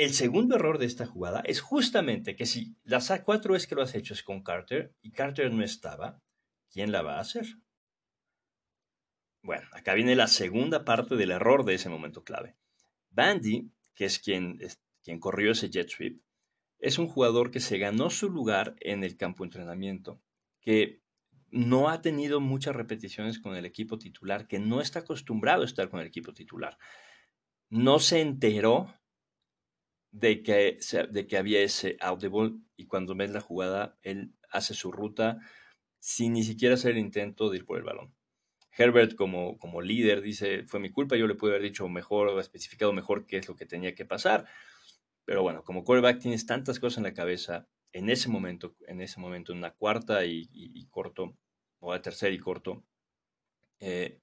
El 0.00 0.14
segundo 0.14 0.57
error 0.57 0.78
de 0.78 0.87
esta 0.87 1.04
jugada 1.04 1.42
es 1.45 1.61
justamente 1.61 2.35
que 2.35 2.47
si 2.47 2.75
las 2.85 3.12
cuatro 3.23 3.52
veces 3.52 3.69
que 3.69 3.75
lo 3.75 3.83
has 3.83 3.95
hecho 3.95 4.14
es 4.14 4.23
con 4.23 4.42
Carter 4.42 4.95
y 5.02 5.12
Carter 5.12 5.52
no 5.52 5.62
estaba, 5.62 6.23
¿quién 6.71 6.90
la 6.90 7.02
va 7.02 7.19
a 7.19 7.21
hacer? 7.21 7.45
Bueno, 9.42 9.69
acá 9.73 9.92
viene 9.92 10.16
la 10.16 10.26
segunda 10.26 10.87
parte 10.87 11.16
del 11.16 11.33
error 11.33 11.66
de 11.66 11.75
ese 11.75 11.90
momento 11.90 12.25
clave. 12.25 12.57
Bandy, 13.11 13.71
que 13.95 14.07
es 14.07 14.19
quien, 14.19 14.59
quien 15.02 15.21
corrió 15.21 15.52
ese 15.52 15.69
jet 15.69 15.90
sweep, 15.90 16.23
es 16.78 16.99
un 16.99 17.07
jugador 17.07 17.50
que 17.50 17.61
se 17.61 17.76
ganó 17.76 18.09
su 18.09 18.30
lugar 18.30 18.76
en 18.80 19.04
el 19.04 19.19
campo 19.19 19.45
de 19.45 19.49
entrenamiento, 19.49 20.23
que 20.62 21.02
no 21.50 21.90
ha 21.90 22.00
tenido 22.00 22.40
muchas 22.40 22.75
repeticiones 22.75 23.38
con 23.38 23.54
el 23.54 23.66
equipo 23.66 23.99
titular, 23.99 24.47
que 24.47 24.61
no 24.61 24.80
está 24.80 25.00
acostumbrado 25.00 25.61
a 25.61 25.66
estar 25.66 25.90
con 25.90 26.00
el 26.00 26.07
equipo 26.07 26.33
titular. 26.33 26.78
No 27.69 27.99
se 27.99 28.23
enteró 28.23 28.95
de 30.12 30.43
que, 30.43 30.79
de 31.11 31.26
que 31.26 31.37
había 31.37 31.61
ese 31.61 31.97
audible 32.00 32.59
y 32.76 32.87
cuando 32.87 33.14
ves 33.14 33.31
la 33.31 33.40
jugada, 33.40 33.99
él 34.02 34.35
hace 34.50 34.75
su 34.75 34.90
ruta 34.90 35.38
sin 35.99 36.33
ni 36.33 36.43
siquiera 36.43 36.75
hacer 36.75 36.93
el 36.93 36.99
intento 36.99 37.50
de 37.50 37.59
ir 37.59 37.64
por 37.64 37.79
el 37.79 37.85
balón. 37.85 38.14
Herbert 38.76 39.14
como, 39.14 39.59
como 39.59 39.83
líder 39.83 40.23
dice, 40.23 40.64
fue 40.64 40.81
mi 40.81 40.90
culpa, 40.90 41.17
yo 41.17 41.26
le 41.26 41.35
pude 41.35 41.52
haber 41.52 41.62
dicho 41.62 41.88
mejor 41.88 42.29
o 42.29 42.40
especificado 42.40 42.93
mejor 42.93 43.26
qué 43.26 43.37
es 43.37 43.49
lo 43.49 43.57
que 43.57 43.67
tenía 43.67 43.95
que 43.95 44.07
pasar. 44.07 44.47
Pero 45.25 45.43
bueno, 45.43 45.62
como 45.64 45.85
quarterback 45.85 46.21
tienes 46.21 46.47
tantas 46.47 46.81
cosas 46.81 46.99
en 46.99 47.05
la 47.05 47.14
cabeza 47.14 47.69
en 47.93 48.09
ese 48.09 48.29
momento, 48.29 48.76
en 48.87 49.00
ese 49.00 49.21
momento, 49.21 49.52
en 49.52 49.59
una 49.59 49.73
cuarta 49.73 50.25
y, 50.25 50.87
corto, 50.90 51.37
o 51.81 51.93
a 51.93 52.00
tercera 52.00 52.33
y 52.35 52.38
corto, 52.38 52.85
eh, 53.81 54.21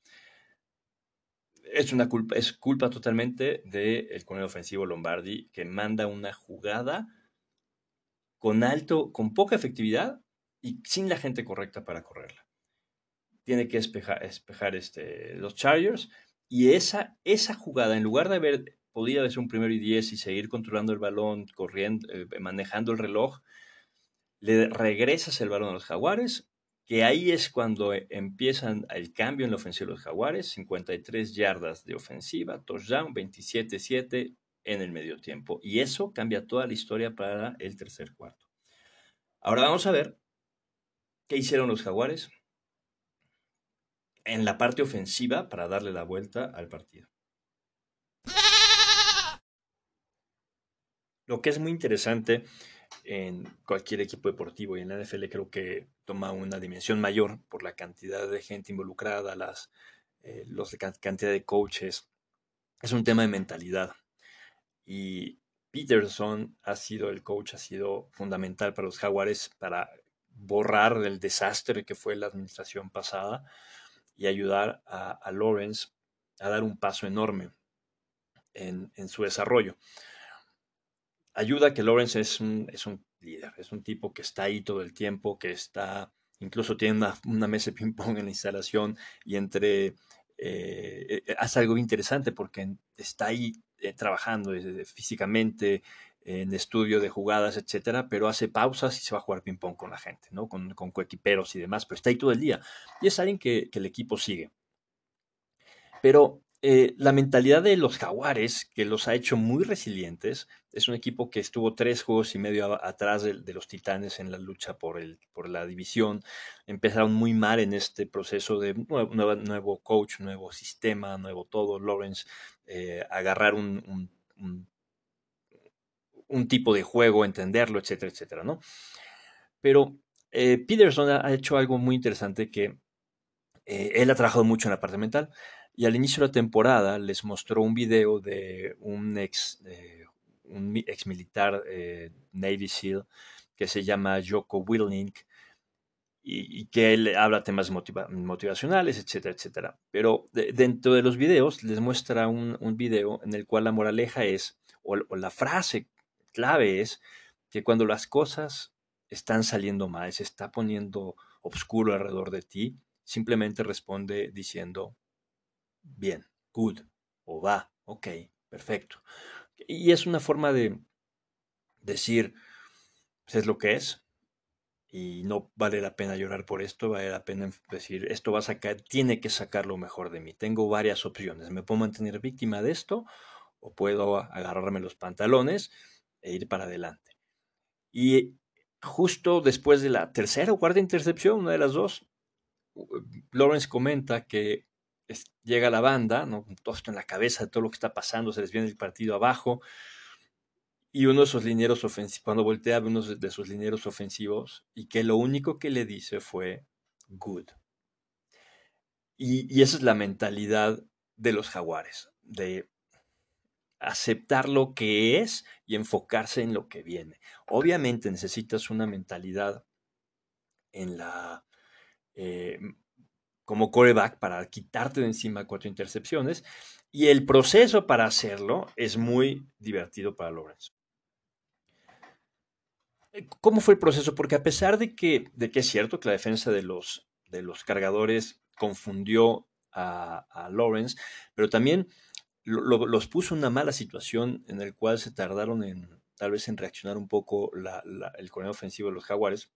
es 1.74 1.94
una 1.94 2.10
culpa, 2.10 2.36
es 2.36 2.54
culpa 2.54 2.90
totalmente 2.90 3.62
del 3.66 4.08
de 4.10 4.44
ofensivo 4.44 4.86
Lombardi 4.86 5.50
que 5.52 5.66
manda 5.66 6.08
una 6.08 6.34
jugada 6.34 7.08
con 8.38 8.64
alto, 8.64 9.12
con 9.12 9.34
poca 9.34 9.56
efectividad 9.56 10.22
y 10.62 10.82
sin 10.84 11.10
la 11.10 11.18
gente 11.18 11.44
correcta 11.44 11.86
para 11.86 12.04
correrla. 12.04 12.46
Tiene 13.44 13.68
que 13.68 13.78
espejar, 13.78 14.24
espejar 14.24 14.76
este, 14.76 15.36
los 15.36 15.56
Chargers 15.56 16.10
y 16.50 16.72
esa, 16.74 17.18
esa 17.24 17.54
jugada, 17.54 17.98
en 17.98 18.04
lugar 18.04 18.30
de 18.30 18.36
haber 18.36 18.78
podido 18.92 19.26
hacer 19.26 19.40
un 19.40 19.48
primero 19.48 19.74
y 19.74 19.80
diez 19.80 20.12
y 20.12 20.18
seguir 20.18 20.50
controlando 20.50 20.94
el 20.94 21.00
balón, 21.00 21.46
corriendo, 21.56 22.08
eh, 22.12 22.28
manejando 22.40 22.92
el 22.92 22.98
reloj, 22.98 23.42
le 24.40 24.70
regresas 24.70 25.42
el 25.42 25.50
balón 25.50 25.70
a 25.70 25.74
los 25.74 25.86
jaguares, 25.86 26.47
que 26.88 27.04
ahí 27.04 27.32
es 27.32 27.50
cuando 27.50 27.94
eh, 27.94 28.08
empiezan 28.10 28.88
el 28.90 29.14
cambio 29.14 29.46
en 29.46 29.52
la 29.52 29.58
ofensiva 29.58 29.88
de 29.88 29.96
los 29.96 30.04
jaguares, 30.04 30.50
53 30.52 31.36
yardas 31.36 31.84
de 31.84 31.96
ofensiva, 31.96 32.64
touchdown, 32.64 33.14
27-7 33.14 34.38
en 34.64 34.82
el 34.82 34.94
medio 34.94 35.20
tiempo. 35.20 35.60
Y 35.62 35.82
eso 35.82 36.14
cambia 36.14 36.48
toda 36.48 36.66
la 36.66 36.74
historia 36.74 37.14
para 37.14 37.58
el 37.60 37.76
tercer 37.76 38.14
cuarto. 38.16 38.46
Ahora 39.42 39.64
vamos 39.64 39.86
a 39.86 39.92
ver 39.92 40.18
qué 41.28 41.36
hicieron 41.36 41.68
los 41.68 41.84
jaguares 41.84 42.30
en 44.24 44.46
la 44.46 44.58
parte 44.58 44.82
ofensiva 44.82 45.50
para 45.50 45.68
darle 45.68 45.92
la 45.92 46.04
vuelta 46.04 46.46
al 46.46 46.70
partido. 46.70 47.10
Lo 51.26 51.42
que 51.42 51.50
es 51.50 51.60
muy 51.60 51.72
interesante 51.72 52.46
en 53.10 53.46
cualquier 53.66 54.02
equipo 54.02 54.30
deportivo 54.30 54.76
y 54.76 54.82
en 54.82 54.90
la 54.90 55.02
NFL 55.02 55.26
creo 55.30 55.50
que 55.50 55.88
toma 56.04 56.32
una 56.32 56.60
dimensión 56.60 57.00
mayor 57.00 57.40
por 57.48 57.64
la 57.64 57.72
cantidad 57.72 58.30
de 58.30 58.42
gente 58.42 58.74
involucrada, 58.74 59.34
las 59.38 59.72
eh, 60.24 60.46
cantidad 61.00 61.32
de 61.32 61.46
coaches. 61.46 62.10
Es 62.82 62.92
un 62.92 63.06
tema 63.06 63.22
de 63.22 63.30
mentalidad. 63.30 63.94
Y 64.86 65.40
Peterson 65.72 66.58
ha 66.64 66.76
sido 66.76 67.10
el 67.10 67.24
coach, 67.24 67.54
ha 67.54 67.58
sido 67.58 68.10
fundamental 68.12 68.74
para 68.74 68.88
los 68.88 69.00
Jaguares 69.00 69.52
para 69.58 69.90
borrar 70.30 70.98
el 71.06 71.22
desastre 71.22 71.86
que 71.86 71.96
fue 71.96 72.18
la 72.18 72.28
administración 72.28 72.90
pasada 72.90 73.46
y 74.18 74.28
ayudar 74.28 74.84
a, 74.86 75.32
Lawrence 75.32 75.88
a 76.42 76.50
dar 76.50 76.64
un 76.64 76.78
paso 76.78 77.08
enorme 77.08 77.52
en, 78.54 78.92
en 78.96 79.08
su 79.08 79.24
desarrollo 79.24 79.78
ayuda 81.38 81.74
que 81.74 81.84
Lawrence 81.84 82.20
es 82.20 82.42
un, 82.42 82.68
es 82.74 82.86
un 82.88 83.06
líder, 83.22 83.54
es 83.58 83.72
un 83.72 83.84
tipo 83.84 84.12
que 84.12 84.24
está 84.24 84.44
ahí 84.44 84.62
todo 84.62 84.82
el 84.82 84.92
tiempo, 84.92 85.38
que 85.38 85.52
está, 85.52 86.12
incluso 86.40 86.76
tiene 86.76 87.08
una, 87.26 87.48
mesa 87.48 87.70
de 87.72 87.78
ping-pong 87.78 88.18
en 88.18 88.26
la 88.26 88.32
instalación 88.32 88.98
y 89.24 89.36
entre, 89.36 89.86
eh, 89.88 89.94
eh, 91.28 91.36
hace 91.38 91.60
algo 91.60 91.78
interesante 91.78 92.32
porque 92.32 92.76
está 92.98 93.28
ahí 93.28 93.54
eh, 93.78 93.94
trabajando 93.94 94.52
físicamente, 94.86 95.84
en 96.22 96.54
estudio 96.54 97.00
de 97.00 97.08
jugadas, 97.08 97.56
etcétera, 97.56 98.10
pero 98.10 98.28
hace 98.28 98.50
pausas 98.50 98.98
y 98.98 99.02
se 99.02 99.16
va 99.16 99.20
a 99.20 99.22
jugar 99.22 99.44
ping-pong 99.44 99.78
con 99.78 99.92
la 99.92 99.98
gente, 99.98 100.28
¿no? 100.32 100.50
Con, 100.50 100.74
con 100.74 100.92
coequiperos 100.92 101.56
y 101.56 101.60
demás, 101.62 101.86
pero 101.86 101.96
está 101.96 102.10
ahí 102.10 102.18
todo 102.18 102.34
el 102.34 102.42
día. 102.42 102.60
Y 103.00 103.08
es 103.08 103.18
alguien 103.18 103.40
que, 103.40 103.70
que 103.70 103.80
el 103.80 103.86
equipo 103.86 104.18
sigue. 104.18 104.52
Pero 106.02 106.42
eh, 106.64 106.96
la 106.98 107.12
mentalidad 107.12 107.62
de 107.62 107.78
los 107.78 108.00
jaguares, 108.00 108.66
que 108.74 108.84
los 108.84 109.08
ha 109.08 109.14
hecho 109.14 109.38
muy 109.38 109.64
resilientes, 109.64 110.48
es 110.74 110.88
un 110.88 110.96
equipo 110.96 111.30
que 111.30 111.40
estuvo 111.40 111.76
tres 111.76 112.02
juegos 112.02 112.34
y 112.34 112.40
medio 112.40 112.84
atrás 112.84 113.22
de, 113.22 113.54
los 113.54 113.68
titanes 113.68 114.20
en 114.20 114.32
la 114.32 114.40
lucha 114.40 114.78
por, 114.78 115.00
el, 115.00 115.20
por 115.34 115.50
la 115.50 115.68
división. 115.68 116.24
Empezaron 116.66 117.14
muy 117.14 117.34
mal 117.34 117.60
en 117.60 117.74
este 117.74 118.08
proceso 118.08 118.60
de 118.60 118.74
nuevo, 118.74 119.36
nuevo 119.36 119.78
coach, 119.84 120.20
nuevo 120.20 120.52
sistema, 120.52 121.18
nuevo 121.20 121.46
todo. 121.46 121.80
Lawrence, 121.80 122.26
eh, 122.66 123.06
agarrar 123.12 123.54
un, 123.54 124.10
un, 126.28 126.48
tipo 126.48 126.74
de 126.74 126.82
juego, 126.84 127.24
entenderlo, 127.24 127.80
etcétera, 127.80 128.12
etcétera, 128.12 128.44
¿no? 128.44 128.60
Pero 129.62 129.96
eh, 130.32 130.58
Peterson 130.58 131.10
ha 131.10 131.34
hecho 131.34 131.58
algo 131.58 131.78
muy 131.78 131.96
interesante 131.96 132.50
que 132.50 132.78
él 133.66 134.10
ha 134.10 134.16
trabajado 134.16 134.46
mucho 134.46 134.70
en 134.70 134.72
la 134.72 134.80
parte 134.80 134.98
mental 134.98 135.30
y 135.78 135.86
al 135.86 135.96
inicio 135.96 136.22
de 136.22 136.28
la 136.28 136.32
temporada 136.34 136.98
les 136.98 137.24
mostró 137.24 137.62
un 137.62 137.76
video 137.76 138.20
de 138.20 138.76
un 138.80 139.16
ex, 139.16 139.64
un 140.46 140.76
ex 140.76 141.06
militar 141.06 141.64
eh, 141.68 142.12
Navy 142.34 142.68
SEAL 142.68 143.06
que 143.56 143.68
se 143.68 143.84
llama 143.84 144.20
Joko 144.28 144.58
Willink 144.58 145.20
y, 146.24 146.66
que 146.66 146.94
él 146.94 147.16
habla 147.16 147.44
temas 147.44 147.72
motivacionales, 147.72 148.98
etcétera, 148.98 149.36
etcétera. 149.36 149.80
Pero 149.92 150.30
dentro 150.34 150.94
de 150.94 151.04
los 151.04 151.16
videos 151.16 151.64
les 151.64 151.80
muestra 151.80 152.28
un, 152.28 152.58
un, 152.60 152.76
video 152.76 153.22
en 153.24 153.34
el 153.34 153.46
cual 153.46 153.64
la 153.64 153.72
moraleja 153.72 154.26
es, 154.26 154.60
o, 154.84 154.98
o 155.08 155.16
la 155.16 155.30
frase 155.30 155.88
clave 156.34 156.82
es, 156.82 157.02
que 157.50 157.64
cuando 157.64 157.86
las 157.86 158.08
cosas 158.08 158.74
están 159.10 159.44
saliendo 159.44 159.88
mal, 159.88 160.12
se 160.12 160.24
está 160.24 160.52
poniendo 160.52 161.16
oscuro 161.42 161.94
alrededor 161.94 162.32
de 162.32 162.42
ti, 162.42 162.76
simplemente 163.06 163.64
responde 163.64 164.32
diciendo, 164.34 164.98
bien, 165.96 166.26
good, 166.52 166.82
o 167.26 167.42
va, 167.42 167.72
ok, 167.86 168.08
perfecto. 168.50 169.02
Y 169.68 169.92
es 169.92 170.06
una 170.06 170.20
forma 170.20 170.54
de 170.54 170.80
decir, 171.82 172.34
pues 173.26 173.36
es 173.36 173.46
lo 173.46 173.58
que 173.58 173.74
es, 173.74 174.04
y 174.90 175.24
no 175.24 175.52
vale 175.56 175.82
la 175.82 175.96
pena 175.96 176.16
llorar 176.16 176.46
por 176.46 176.62
esto, 176.62 176.90
vale 176.90 177.10
la 177.10 177.26
pena 177.26 177.50
decir, 177.70 178.12
esto 178.12 178.32
va 178.32 178.40
a 178.40 178.44
sacar, 178.44 178.82
tiene 178.82 179.20
que 179.20 179.30
sacar 179.30 179.66
lo 179.66 179.78
mejor 179.78 180.10
de 180.10 180.22
mí. 180.22 180.34
Tengo 180.34 180.70
varias 180.70 181.06
opciones, 181.06 181.50
me 181.50 181.64
puedo 181.64 181.80
mantener 181.80 182.20
víctima 182.20 182.62
de 182.62 182.72
esto 182.72 183.06
o 183.60 183.74
puedo 183.74 184.18
agarrarme 184.18 184.80
los 184.80 184.96
pantalones 184.96 185.72
e 186.22 186.34
ir 186.34 186.48
para 186.48 186.66
adelante. 186.66 187.18
Y 187.92 188.38
justo 188.82 189.42
después 189.42 189.82
de 189.82 189.90
la 189.90 190.14
tercera 190.14 190.54
o 190.54 190.60
cuarta 190.60 190.80
intercepción, 190.80 191.40
una 191.40 191.52
de 191.52 191.58
las 191.58 191.74
dos, 191.74 192.08
Lawrence 193.32 193.68
comenta 193.68 194.26
que 194.26 194.67
llega 195.44 195.70
la 195.70 195.82
banda, 195.82 196.26
¿no? 196.26 196.46
todo 196.64 196.76
esto 196.76 196.92
en 196.92 196.96
la 196.96 197.04
cabeza 197.04 197.46
de 197.46 197.50
todo 197.50 197.62
lo 197.62 197.72
que 197.72 197.76
está 197.76 197.94
pasando, 197.94 198.32
se 198.32 198.42
les 198.42 198.52
viene 198.52 198.68
el 198.68 198.78
partido 198.78 199.16
abajo, 199.16 199.62
y 200.92 201.06
uno 201.06 201.22
de 201.22 201.28
sus 201.28 201.44
linieros 201.44 201.84
ofensivos, 201.84 202.24
cuando 202.24 202.44
voltea 202.44 202.80
uno 202.80 203.02
de 203.02 203.32
sus 203.32 203.48
linieros 203.50 203.86
ofensivos, 203.86 204.66
y 204.74 204.88
que 204.88 205.04
lo 205.04 205.18
único 205.18 205.60
que 205.60 205.70
le 205.70 205.86
dice 205.86 206.20
fue 206.20 206.66
good. 207.08 207.48
Y, 209.16 209.54
y 209.54 209.62
esa 209.62 209.78
es 209.78 209.84
la 209.84 209.94
mentalidad 209.94 210.84
de 211.16 211.34
los 211.34 211.50
jaguares, 211.50 212.10
de 212.22 212.70
aceptar 213.80 214.50
lo 214.50 214.74
que 214.74 215.20
es 215.20 215.46
y 215.66 215.76
enfocarse 215.76 216.42
en 216.42 216.54
lo 216.54 216.68
que 216.68 216.84
viene. 216.84 217.20
Obviamente 217.48 218.12
necesitas 218.12 218.70
una 218.70 218.88
mentalidad 218.88 219.66
en 220.72 220.98
la 220.98 221.46
eh, 222.16 222.60
como 223.48 223.72
coreback 223.72 224.20
para 224.20 224.46
quitarte 224.50 225.00
de 225.00 225.08
encima 225.08 225.48
cuatro 225.48 225.70
intercepciones. 225.70 226.44
Y 226.92 227.08
el 227.08 227.26
proceso 227.26 227.88
para 227.88 228.04
hacerlo 228.04 228.68
es 228.76 228.98
muy 228.98 229.50
divertido 229.58 230.18
para 230.18 230.32
Lawrence. 230.32 230.72
Eh, 233.14 233.26
¿Cómo 233.40 233.62
fue 233.62 233.76
el 233.76 233.80
proceso? 233.80 234.16
Porque 234.16 234.36
a 234.36 234.44
pesar 234.44 234.78
de 234.78 234.96
que, 234.96 235.32
de 235.34 235.50
que 235.50 235.62
es 235.62 235.68
cierto 235.68 236.02
que 236.02 236.10
la 236.10 236.14
defensa 236.14 236.52
de 236.52 236.62
los 236.62 237.08
de 237.30 237.42
los 237.42 237.64
cargadores 237.64 238.42
confundió 238.58 239.48
a, 239.72 240.50
Lawrence, 240.52 240.98
pero 241.36 241.50
también 241.50 241.88
los 242.44 243.08
puso 243.08 243.36
en 243.36 243.40
una 243.40 243.52
mala 243.52 243.72
situación 243.72 244.44
en 244.48 244.60
el 244.60 244.74
cual 244.76 244.98
se 244.98 245.12
tardaron 245.12 245.64
en 245.64 246.02
tal 246.16 246.32
vez 246.32 246.48
en 246.48 246.58
reaccionar 246.58 246.98
un 246.98 247.08
poco 247.08 247.52
el 247.54 248.32
coronel 248.32 248.52
ofensivo 248.52 248.90
de 248.90 248.96
los 248.96 249.06
Jaguares. 249.06 249.52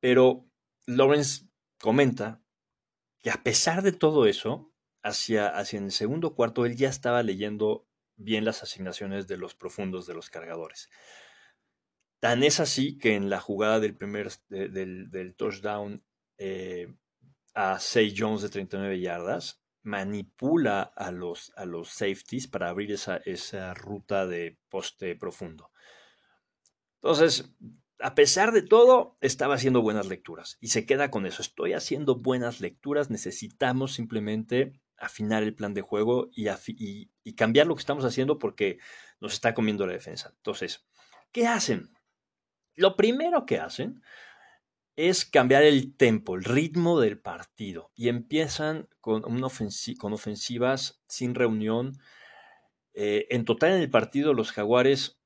Pero 0.00 0.50
Lawrence 0.86 1.47
comenta 1.80 2.42
que 3.20 3.30
a 3.30 3.42
pesar 3.42 3.82
de 3.82 3.92
todo 3.92 4.26
eso, 4.26 4.72
hacia, 5.02 5.48
hacia 5.48 5.78
el 5.78 5.92
segundo 5.92 6.34
cuarto 6.34 6.66
él 6.66 6.76
ya 6.76 6.88
estaba 6.88 7.22
leyendo 7.22 7.86
bien 8.16 8.44
las 8.44 8.62
asignaciones 8.62 9.26
de 9.26 9.36
los 9.36 9.54
profundos 9.54 10.06
de 10.06 10.14
los 10.14 10.30
cargadores. 10.30 10.88
Tan 12.20 12.42
es 12.42 12.58
así 12.58 12.98
que 12.98 13.14
en 13.14 13.30
la 13.30 13.40
jugada 13.40 13.78
del 13.78 13.96
primer 13.96 14.30
del, 14.48 15.34
touchdown 15.36 16.04
eh, 16.36 16.92
a 17.54 17.78
6 17.78 18.14
Jones 18.16 18.42
de 18.42 18.48
39 18.48 19.00
yardas, 19.00 19.62
manipula 19.82 20.82
a 20.82 21.10
los, 21.12 21.52
a 21.56 21.64
los 21.64 21.90
safeties 21.90 22.48
para 22.48 22.68
abrir 22.68 22.92
esa, 22.92 23.18
esa 23.18 23.72
ruta 23.74 24.26
de 24.26 24.58
poste 24.68 25.16
profundo. 25.16 25.70
Entonces, 26.96 27.50
a 28.00 28.14
pesar 28.14 28.52
de 28.52 28.62
todo, 28.62 29.16
estaba 29.20 29.54
haciendo 29.54 29.82
buenas 29.82 30.06
lecturas 30.06 30.56
y 30.60 30.68
se 30.68 30.86
queda 30.86 31.10
con 31.10 31.26
eso. 31.26 31.42
Estoy 31.42 31.72
haciendo 31.72 32.16
buenas 32.16 32.60
lecturas, 32.60 33.10
necesitamos 33.10 33.94
simplemente 33.94 34.72
afinar 34.96 35.42
el 35.42 35.54
plan 35.54 35.74
de 35.74 35.82
juego 35.82 36.28
y, 36.32 36.46
cambiar 37.34 37.66
lo 37.66 37.74
que 37.74 37.80
estamos 37.80 38.04
haciendo 38.04 38.38
porque 38.38 38.78
nos 39.20 39.32
está 39.32 39.54
comiendo 39.54 39.86
la 39.86 39.92
defensa. 39.92 40.32
Entonces, 40.36 40.86
¿qué 41.32 41.46
hacen? 41.46 41.90
Lo 42.74 42.96
primero 42.96 43.46
que 43.46 43.58
hacen 43.58 44.02
es 44.96 45.24
cambiar 45.24 45.62
el 45.62 45.96
tempo, 45.96 46.36
el 46.36 46.44
ritmo 46.44 47.00
del 47.00 47.18
partido 47.20 47.92
y 47.94 48.08
empiezan 48.08 48.88
con 49.00 49.42
ofensivas 49.44 51.00
sin 51.08 51.34
reunión. 51.34 51.98
Eh, 52.94 53.26
en 53.30 53.44
total 53.44 53.72
en 53.72 53.80
el 53.80 53.90
partido 53.90 54.34
los 54.34 54.50
jaguares 54.50 55.18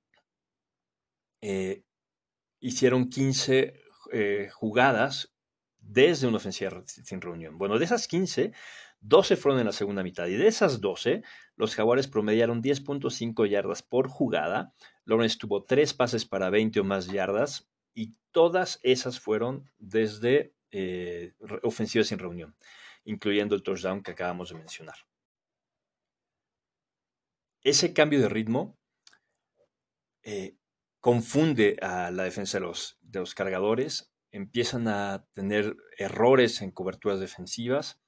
eh, 1.41 1.85
hicieron 2.63 3.11
15 3.11 3.75
eh, 4.13 4.49
jugadas 4.53 5.35
desde 5.79 6.29
una 6.29 6.37
ofensiva 6.39 6.83
sin 6.87 7.21
reunión. 7.21 7.59
Bueno, 7.59 7.79
de 7.79 7.85
esas 7.85 8.07
15, 8.07 8.53
12 9.01 9.37
fueron 9.37 9.61
en 9.61 9.67
la 9.67 9.73
segunda 9.73 10.05
mitad 10.05 10.29
y 10.29 10.37
de 10.37 10.47
esas 10.47 10.81
12, 10.81 11.23
los 11.57 11.75
jaguares 11.75 12.07
promediaron 12.07 12.63
10.5 12.63 13.49
yardas 13.49 13.83
por 13.83 14.09
jugada. 14.09 14.73
Lawrence 15.05 15.37
tuvo 15.39 15.65
tres 15.65 15.93
pases 15.93 16.25
para 16.25 16.51
20 16.51 16.81
o 16.81 16.85
más 16.85 17.09
yardas 17.09 17.69
y 17.95 18.15
todas 18.31 18.79
esas 18.85 19.19
fueron 19.19 19.69
desde 19.79 20.55
eh, 20.71 21.35
ofensivas 21.65 22.07
sin 22.07 22.21
reunión, 22.21 22.57
incluyendo 23.05 23.57
el 23.57 23.65
touchdown 23.65 24.05
que 24.05 24.13
acabamos 24.13 24.51
de 24.51 24.55
mencionar. 24.55 24.97
Ese 27.65 27.93
cambio 27.93 28.21
de 28.21 28.29
ritmo 28.29 28.79
eh, 30.23 30.57
confunde 31.03 31.77
a 31.83 32.11
la 32.11 32.23
defensa 32.25 32.57
de 32.57 32.65
los, 32.65 32.97
de 33.03 33.21
los 33.21 33.35
cargadores, 33.35 34.11
empiezan 34.31 34.89
a 34.89 35.27
tener 35.35 35.77
errores 35.99 36.63
en 36.63 36.71
coberturas 36.71 37.21
defensivas 37.21 38.03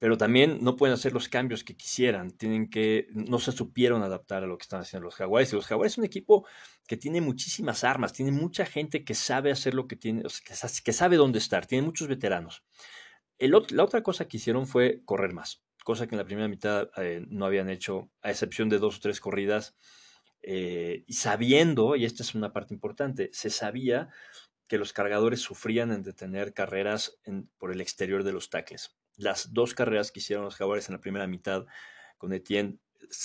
pero 0.00 0.16
también 0.16 0.60
no 0.62 0.76
pueden 0.76 0.94
hacer 0.94 1.12
los 1.12 1.28
cambios 1.28 1.62
que 1.62 1.76
quisieran, 1.76 2.30
tienen 2.30 2.70
que, 2.70 3.08
no 3.10 3.38
se 3.38 3.52
supieron 3.52 4.02
adaptar 4.02 4.42
a 4.42 4.46
lo 4.46 4.56
que 4.56 4.62
están 4.62 4.80
haciendo 4.80 5.04
los 5.04 5.14
Jaguares. 5.14 5.52
Y 5.52 5.56
los 5.56 5.66
Jaguares 5.66 5.92
es 5.92 5.98
un 5.98 6.06
equipo 6.06 6.46
que 6.86 6.96
tiene 6.96 7.20
muchísimas 7.20 7.84
armas, 7.84 8.14
tiene 8.14 8.32
mucha 8.32 8.64
gente 8.64 9.04
que 9.04 9.14
sabe 9.14 9.52
hacer 9.52 9.74
lo 9.74 9.86
que 9.86 9.96
tiene, 9.96 10.22
que 10.22 10.92
sabe 10.94 11.16
dónde 11.16 11.38
estar, 11.38 11.66
tiene 11.66 11.86
muchos 11.86 12.08
veteranos. 12.08 12.64
la 13.38 13.84
otra 13.84 14.02
cosa 14.02 14.26
que 14.26 14.38
hicieron 14.38 14.66
fue 14.66 15.02
correr 15.04 15.34
más, 15.34 15.62
cosa 15.84 16.06
que 16.06 16.14
en 16.14 16.18
la 16.18 16.24
primera 16.24 16.48
mitad 16.48 16.88
eh, 16.96 17.22
no 17.28 17.44
habían 17.44 17.68
hecho, 17.68 18.10
a 18.22 18.30
excepción 18.30 18.70
de 18.70 18.78
dos 18.78 18.96
o 18.96 19.00
tres 19.00 19.20
corridas, 19.20 19.76
eh, 20.42 21.04
y 21.06 21.12
sabiendo, 21.14 21.96
y 21.96 22.04
esta 22.04 22.22
es 22.22 22.34
una 22.34 22.52
parte 22.52 22.74
importante, 22.74 23.30
se 23.32 23.50
sabía 23.50 24.08
que 24.68 24.78
los 24.78 24.92
cargadores 24.92 25.40
sufrían 25.40 25.90
en 25.92 26.02
detener 26.02 26.54
carreras 26.54 27.18
por 27.58 27.72
el 27.72 27.80
exterior 27.80 28.24
de 28.24 28.32
los 28.32 28.50
tackles 28.50 28.96
las 29.20 29.52
dos 29.52 29.74
carreras 29.74 30.10
que 30.10 30.20
hicieron 30.20 30.44
los 30.44 30.56
Jaguares 30.56 30.88
en 30.88 30.94
la 30.94 31.00
primera 31.00 31.26
mitad 31.26 31.66
con 32.18 32.32
Etienne 32.32 32.78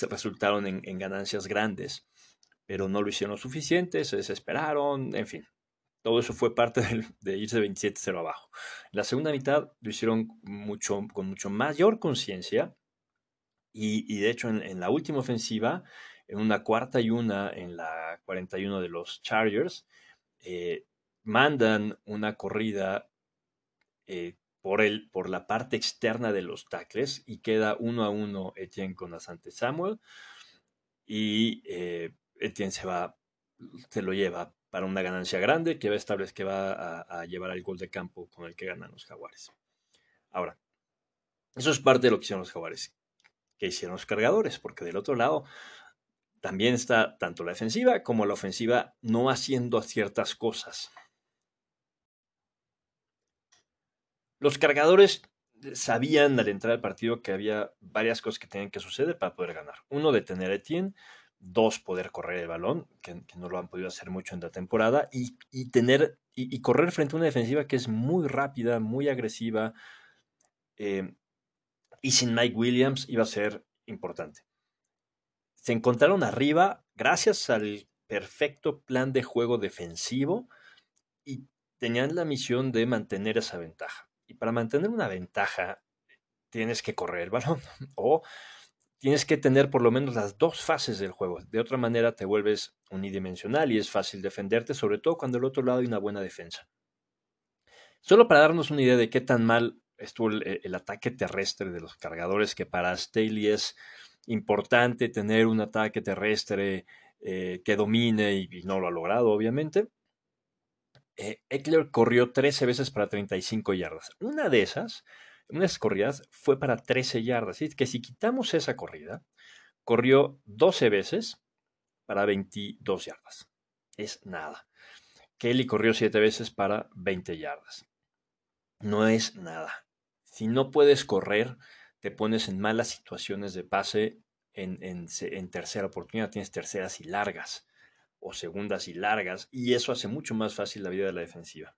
resultaron 0.08 0.66
en, 0.66 0.98
ganancias 0.98 1.46
grandes, 1.46 2.06
pero 2.64 2.88
no 2.88 3.02
lo 3.02 3.08
hicieron 3.08 3.32
lo 3.32 3.36
suficiente, 3.36 4.04
se 4.04 4.16
desesperaron, 4.16 5.14
en 5.14 5.26
fin. 5.26 5.46
Todo 6.02 6.18
eso 6.20 6.32
fue 6.32 6.54
parte 6.54 6.80
de, 7.20 7.36
irse 7.36 7.60
27-0 7.60 8.18
abajo. 8.18 8.50
La 8.92 9.04
segunda 9.04 9.32
mitad 9.32 9.70
lo 9.80 9.90
hicieron 9.90 10.28
mucho, 10.42 11.00
con 11.12 11.26
mucho 11.26 11.50
mayor 11.50 11.98
conciencia 11.98 12.74
y, 13.72 14.18
de 14.20 14.30
hecho 14.30 14.48
en, 14.48 14.80
la 14.80 14.88
última 14.88 15.18
ofensiva, 15.18 15.84
en 16.28 16.38
una 16.38 16.62
cuarta 16.62 17.00
y 17.00 17.10
una 17.10 17.50
en 17.50 17.76
la 17.76 18.20
41 18.24 18.80
de 18.80 18.88
los 18.88 19.22
Chargers, 19.22 19.86
eh, 20.40 20.86
mandan 21.22 21.98
una 22.04 22.36
corrida 22.36 23.08
eh, 24.06 24.36
por, 24.60 24.80
el, 24.80 25.08
por 25.10 25.28
la 25.28 25.46
parte 25.46 25.76
externa 25.76 26.32
de 26.32 26.42
los 26.42 26.68
tackles 26.68 27.22
y 27.26 27.38
queda 27.38 27.76
uno 27.78 28.04
a 28.04 28.10
uno 28.10 28.52
Etienne 28.56 28.94
con 28.94 29.14
Asante 29.14 29.50
Samuel 29.50 30.00
y 31.04 31.62
eh, 31.66 32.14
Etienne 32.40 32.72
se 32.72 32.86
va, 32.86 33.16
se 33.90 34.02
lo 34.02 34.12
lleva 34.12 34.54
para 34.70 34.86
una 34.86 35.02
ganancia 35.02 35.38
grande 35.38 35.78
que 35.78 35.88
va 35.88 35.96
a 35.96 36.26
que 36.32 36.44
va 36.44 37.00
a, 37.00 37.24
llevar 37.26 37.50
al 37.50 37.62
gol 37.62 37.78
de 37.78 37.88
campo 37.88 38.28
con 38.30 38.46
el 38.46 38.54
que 38.54 38.66
ganan 38.66 38.90
los 38.90 39.06
jaguares. 39.06 39.52
Ahora, 40.30 40.58
eso 41.54 41.70
es 41.70 41.80
parte 41.80 42.08
de 42.08 42.10
lo 42.10 42.18
que 42.18 42.24
hicieron 42.24 42.40
los 42.40 42.52
jaguares, 42.52 42.94
que 43.58 43.66
hicieron 43.66 43.94
los 43.94 44.04
cargadores, 44.04 44.58
porque 44.58 44.84
del 44.84 44.96
otro 44.96 45.14
lado 45.14 45.44
también 46.46 46.74
está 46.74 47.18
tanto 47.18 47.42
la 47.42 47.50
defensiva 47.50 48.04
como 48.04 48.24
la 48.24 48.34
ofensiva 48.34 48.94
no 49.02 49.30
haciendo 49.30 49.82
ciertas 49.82 50.36
cosas. 50.36 50.92
Los 54.38 54.56
cargadores 54.56 55.22
sabían 55.74 56.38
al 56.38 56.46
entrar 56.46 56.74
al 56.74 56.80
partido 56.80 57.20
que 57.20 57.32
había 57.32 57.72
varias 57.80 58.22
cosas 58.22 58.38
que 58.38 58.46
tenían 58.46 58.70
que 58.70 58.78
suceder 58.78 59.18
para 59.18 59.34
poder 59.34 59.54
ganar. 59.54 59.74
Uno, 59.88 60.12
detener 60.12 60.52
a 60.52 60.54
Etienne. 60.54 60.94
Dos, 61.40 61.80
poder 61.80 62.12
correr 62.12 62.38
el 62.38 62.46
balón, 62.46 62.86
que, 63.02 63.24
no 63.34 63.48
lo 63.48 63.58
han 63.58 63.66
podido 63.66 63.88
hacer 63.88 64.10
mucho 64.10 64.36
en 64.36 64.40
la 64.40 64.52
temporada. 64.52 65.08
Y, 65.10 65.70
tener, 65.70 66.20
y, 66.32 66.60
correr 66.60 66.92
frente 66.92 67.16
a 67.16 67.18
una 67.18 67.26
defensiva 67.26 67.66
que 67.66 67.74
es 67.74 67.88
muy 67.88 68.28
rápida, 68.28 68.78
muy 68.78 69.08
agresiva. 69.08 69.74
Eh, 70.76 71.12
y 72.02 72.12
sin 72.12 72.36
Mike 72.36 72.54
Williams 72.54 73.08
iba 73.08 73.24
a 73.24 73.26
ser 73.26 73.64
importante. 73.86 74.42
Se 75.66 75.72
encontraron 75.72 76.22
arriba 76.22 76.84
gracias 76.94 77.50
al 77.50 77.88
perfecto 78.06 78.82
plan 78.82 79.12
de 79.12 79.24
juego 79.24 79.58
defensivo 79.58 80.48
y 81.24 81.48
tenían 81.78 82.14
la 82.14 82.24
misión 82.24 82.70
de 82.70 82.86
mantener 82.86 83.36
esa 83.36 83.58
ventaja. 83.58 84.08
Y 84.28 84.34
para 84.34 84.52
mantener 84.52 84.90
una 84.90 85.08
ventaja, 85.08 85.82
tienes 86.50 86.84
que 86.84 86.94
correr 86.94 87.22
el 87.22 87.30
balón 87.30 87.60
o 87.96 88.22
tienes 89.00 89.26
que 89.26 89.38
tener 89.38 89.68
por 89.68 89.82
lo 89.82 89.90
menos 89.90 90.14
las 90.14 90.38
dos 90.38 90.60
fases 90.60 91.00
del 91.00 91.10
juego. 91.10 91.40
De 91.48 91.58
otra 91.58 91.78
manera 91.78 92.14
te 92.14 92.26
vuelves 92.26 92.76
unidimensional 92.92 93.72
y 93.72 93.78
es 93.78 93.90
fácil 93.90 94.22
defenderte, 94.22 94.72
sobre 94.72 94.98
todo 94.98 95.16
cuando 95.18 95.38
del 95.38 95.46
otro 95.46 95.64
lado 95.64 95.80
hay 95.80 95.86
una 95.86 95.98
buena 95.98 96.20
defensa. 96.20 96.68
Solo 97.98 98.28
para 98.28 98.38
darnos 98.38 98.70
una 98.70 98.82
idea 98.82 98.96
de 98.96 99.10
qué 99.10 99.20
tan 99.20 99.44
mal 99.44 99.82
estuvo 99.98 100.28
el, 100.30 100.74
ataque 100.76 101.10
terrestre 101.10 101.70
de 101.70 101.80
los 101.80 101.96
cargadores, 101.96 102.54
que 102.54 102.66
para 102.66 102.96
Staley 102.96 103.48
es 103.48 103.74
importante 104.26 105.08
tener 105.08 105.46
un 105.46 105.60
ataque 105.60 106.02
terrestre 106.02 106.86
eh, 107.20 107.62
que 107.64 107.76
domine 107.76 108.34
y, 108.34 108.62
no 108.64 108.78
lo 108.78 108.88
ha 108.88 108.90
logrado, 108.90 109.30
obviamente. 109.30 109.88
Eh, 111.16 111.40
Eckler 111.48 111.90
corrió 111.90 112.32
13 112.32 112.66
veces 112.66 112.90
para 112.90 113.08
35 113.08 113.74
yardas. 113.74 114.10
Una 114.20 114.48
de 114.48 114.62
esas, 114.62 115.04
una 115.48 115.60
de 115.60 115.66
esas 115.66 115.78
corridas 115.78 116.22
fue 116.30 116.58
para 116.58 116.76
13 116.76 117.22
yardas. 117.22 117.56
Así 117.56 117.68
que 117.70 117.86
si 117.86 118.02
quitamos 118.02 118.52
esa 118.54 118.76
corrida, 118.76 119.24
corrió 119.84 120.40
12 120.44 120.90
veces 120.90 121.42
para 122.04 122.26
22 122.26 123.06
yardas. 123.06 123.48
Es 123.96 124.24
nada. 124.26 124.68
Kelly 125.38 125.66
corrió 125.66 125.94
7 125.94 126.18
veces 126.20 126.50
para 126.50 126.88
20 126.94 127.38
yardas. 127.38 127.86
No 128.80 129.06
es 129.08 129.36
nada. 129.36 129.86
Si 130.24 130.48
no 130.48 130.70
puedes 130.70 131.04
correr, 131.04 131.56
te 132.06 132.12
pones 132.12 132.46
en 132.46 132.60
malas 132.60 132.86
situaciones 132.86 133.52
de 133.52 133.64
pase 133.64 134.20
en, 134.52 134.78
en 134.80 135.50
tercera 135.50 135.88
oportunidad. 135.88 136.30
Tienes 136.30 136.52
terceras 136.52 137.00
y 137.00 137.04
largas 137.04 137.66
o 138.20 138.32
segundas 138.32 138.86
y 138.86 138.94
largas, 138.94 139.48
y 139.50 139.74
eso 139.74 139.90
hace 139.90 140.06
mucho 140.06 140.32
más 140.32 140.54
fácil 140.54 140.84
la 140.84 140.90
vida 140.90 141.06
de 141.06 141.12
la 141.12 141.22
defensiva. 141.22 141.76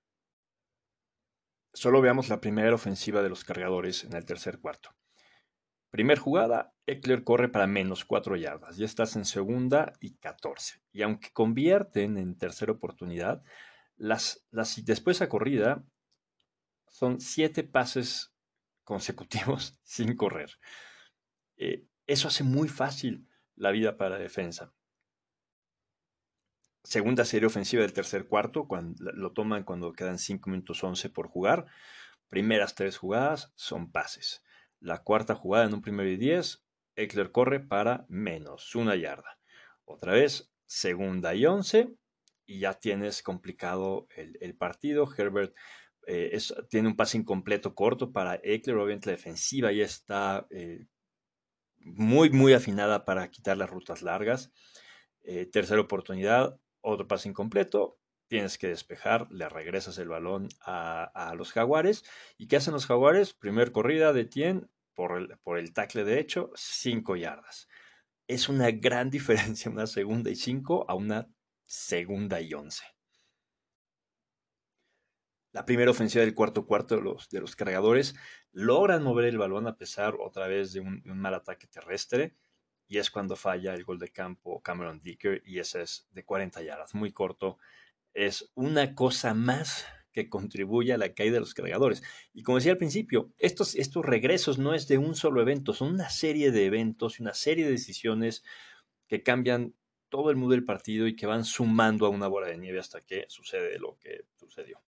Solo 1.72 2.02
veamos 2.02 2.28
la 2.28 2.42
primera 2.42 2.74
ofensiva 2.74 3.22
de 3.22 3.30
los 3.30 3.42
cargadores 3.42 4.04
en 4.04 4.12
el 4.12 4.26
tercer 4.26 4.58
cuarto. 4.58 4.94
Primer 5.88 6.18
jugada, 6.18 6.74
Eckler 6.84 7.24
corre 7.24 7.48
para 7.48 7.66
menos 7.66 8.04
4 8.04 8.36
yardas. 8.36 8.76
Ya 8.76 8.84
estás 8.84 9.16
en 9.16 9.24
segunda 9.24 9.94
y 9.98 10.16
14. 10.16 10.82
Y 10.92 11.00
aunque 11.00 11.30
convierten 11.32 12.18
en 12.18 12.36
tercera 12.36 12.72
oportunidad, 12.72 13.42
las, 13.96 14.46
las, 14.50 14.84
después 14.84 15.22
a 15.22 15.30
corrida 15.30 15.86
son 16.86 17.18
siete 17.18 17.64
pases 17.64 18.34
consecutivos 18.88 19.78
sin 19.84 20.16
correr. 20.16 20.58
Eh, 21.58 21.84
eso 22.06 22.28
hace 22.28 22.42
muy 22.42 22.68
fácil 22.68 23.28
la 23.54 23.70
vida 23.70 23.98
para 23.98 24.16
la 24.16 24.18
defensa. 24.18 24.72
Segunda 26.82 27.26
serie 27.26 27.48
ofensiva 27.48 27.82
del 27.82 27.92
tercer 27.92 28.26
cuarto, 28.28 28.66
cuando, 28.66 29.12
lo 29.12 29.34
toman 29.34 29.64
cuando 29.64 29.92
quedan 29.92 30.18
5 30.18 30.48
minutos 30.48 30.82
11 30.82 31.10
por 31.10 31.28
jugar. 31.28 31.66
Primeras 32.30 32.74
tres 32.74 32.96
jugadas 32.96 33.52
son 33.56 33.92
pases. 33.92 34.42
La 34.80 35.02
cuarta 35.02 35.34
jugada 35.34 35.66
en 35.66 35.74
un 35.74 35.82
primero 35.82 36.08
y 36.08 36.16
10, 36.16 36.64
Eckler 36.96 37.30
corre 37.30 37.60
para 37.60 38.06
menos 38.08 38.74
una 38.74 38.96
yarda. 38.96 39.38
Otra 39.84 40.12
vez, 40.12 40.50
segunda 40.64 41.34
y 41.34 41.44
11, 41.44 41.94
y 42.46 42.60
ya 42.60 42.72
tienes 42.72 43.22
complicado 43.22 44.08
el, 44.16 44.56
partido. 44.56 45.06
Herbert 45.14 45.54
eh, 46.10 46.38
tiene 46.70 46.88
un 46.88 46.96
pase 46.96 47.18
incompleto 47.18 47.74
corto 47.74 48.12
para 48.12 48.40
Eckler, 48.42 48.78
obviamente 48.78 49.10
la 49.10 49.16
defensiva 49.16 49.70
ya 49.72 49.84
está 49.84 50.46
eh, 50.48 50.86
muy, 51.76 52.30
muy 52.30 52.54
afinada 52.54 53.04
para 53.04 53.30
quitar 53.30 53.58
las 53.58 53.68
rutas 53.68 54.00
largas. 54.00 54.50
Eh, 55.20 55.44
tercera 55.44 55.82
oportunidad, 55.82 56.58
otro 56.80 57.06
pase 57.06 57.28
incompleto, 57.28 57.98
tienes 58.26 58.56
que 58.56 58.68
despejar, 58.68 59.30
le 59.30 59.50
regresas 59.50 59.98
el 59.98 60.08
balón 60.08 60.48
a, 60.62 61.34
los 61.36 61.52
jaguares. 61.52 62.04
¿Y 62.38 62.48
qué 62.48 62.56
hacen 62.56 62.72
los 62.72 62.86
jaguares? 62.86 63.34
Primer 63.34 63.70
corrida 63.70 64.14
de 64.14 64.24
Tien 64.24 64.70
por 64.94 65.18
el, 65.18 65.36
por 65.42 65.58
el 65.58 65.74
tackle 65.74 66.04
derecho, 66.04 66.50
5 66.54 67.16
yardas. 67.16 67.68
Es 68.26 68.48
una 68.48 68.70
gran 68.70 69.10
diferencia 69.10 69.70
una 69.70 69.86
segunda 69.86 70.30
y 70.30 70.36
5 70.36 70.86
a 70.88 70.94
una 70.94 71.28
segunda 71.66 72.40
y 72.40 72.54
11. 72.54 72.97
La 75.52 75.64
primera 75.64 75.90
ofensiva 75.90 76.24
del 76.24 76.34
cuarto 76.34 76.66
cuarto 76.66 76.96
de 76.96 77.02
los, 77.02 77.28
de 77.30 77.40
los 77.40 77.56
cargadores 77.56 78.14
logran 78.52 79.02
mover 79.02 79.24
el 79.24 79.38
balón 79.38 79.66
a 79.66 79.76
pesar 79.76 80.14
otra 80.20 80.46
vez 80.46 80.72
de 80.72 80.80
un, 80.80 81.02
mal 81.04 81.34
ataque 81.34 81.66
terrestre 81.66 82.36
y 82.86 82.98
es 82.98 83.10
cuando 83.10 83.34
falla 83.34 83.74
el 83.74 83.84
gol 83.84 83.98
de 83.98 84.10
campo 84.10 84.60
Cameron 84.62 85.00
Dicker 85.00 85.42
y 85.46 85.58
ese 85.58 85.82
es 85.82 86.06
de 86.10 86.24
40 86.24 86.62
yardas, 86.62 86.94
muy 86.94 87.12
corto. 87.12 87.58
Es 88.12 88.50
una 88.54 88.94
cosa 88.94 89.32
más 89.32 89.86
que 90.12 90.28
contribuye 90.28 90.92
a 90.92 90.98
la 90.98 91.14
caída 91.14 91.34
de 91.34 91.40
los 91.40 91.54
cargadores. 91.54 92.02
Y 92.34 92.42
como 92.42 92.58
decía 92.58 92.72
al 92.72 92.78
principio, 92.78 93.32
estos, 93.38 93.74
estos 93.74 94.04
regresos 94.04 94.58
no 94.58 94.74
es 94.74 94.88
de 94.88 94.98
un 94.98 95.14
solo 95.14 95.40
evento, 95.40 95.72
son 95.72 95.94
una 95.94 96.10
serie 96.10 96.50
de 96.50 96.66
eventos 96.66 97.18
y 97.18 97.22
una 97.22 97.34
serie 97.34 97.64
de 97.64 97.72
decisiones 97.72 98.42
que 99.06 99.22
cambian 99.22 99.74
todo 100.08 100.30
el 100.30 100.36
mundo 100.36 100.54
del 100.54 100.64
partido 100.64 101.06
y 101.06 101.16
que 101.16 101.26
van 101.26 101.44
sumando 101.44 102.06
a 102.06 102.10
una 102.10 102.28
bola 102.28 102.48
de 102.48 102.58
nieve 102.58 102.80
hasta 102.80 103.02
que 103.02 103.26
sucede 103.28 103.78
lo 103.78 103.98
que 103.98 104.24
sucedió. 104.36 104.82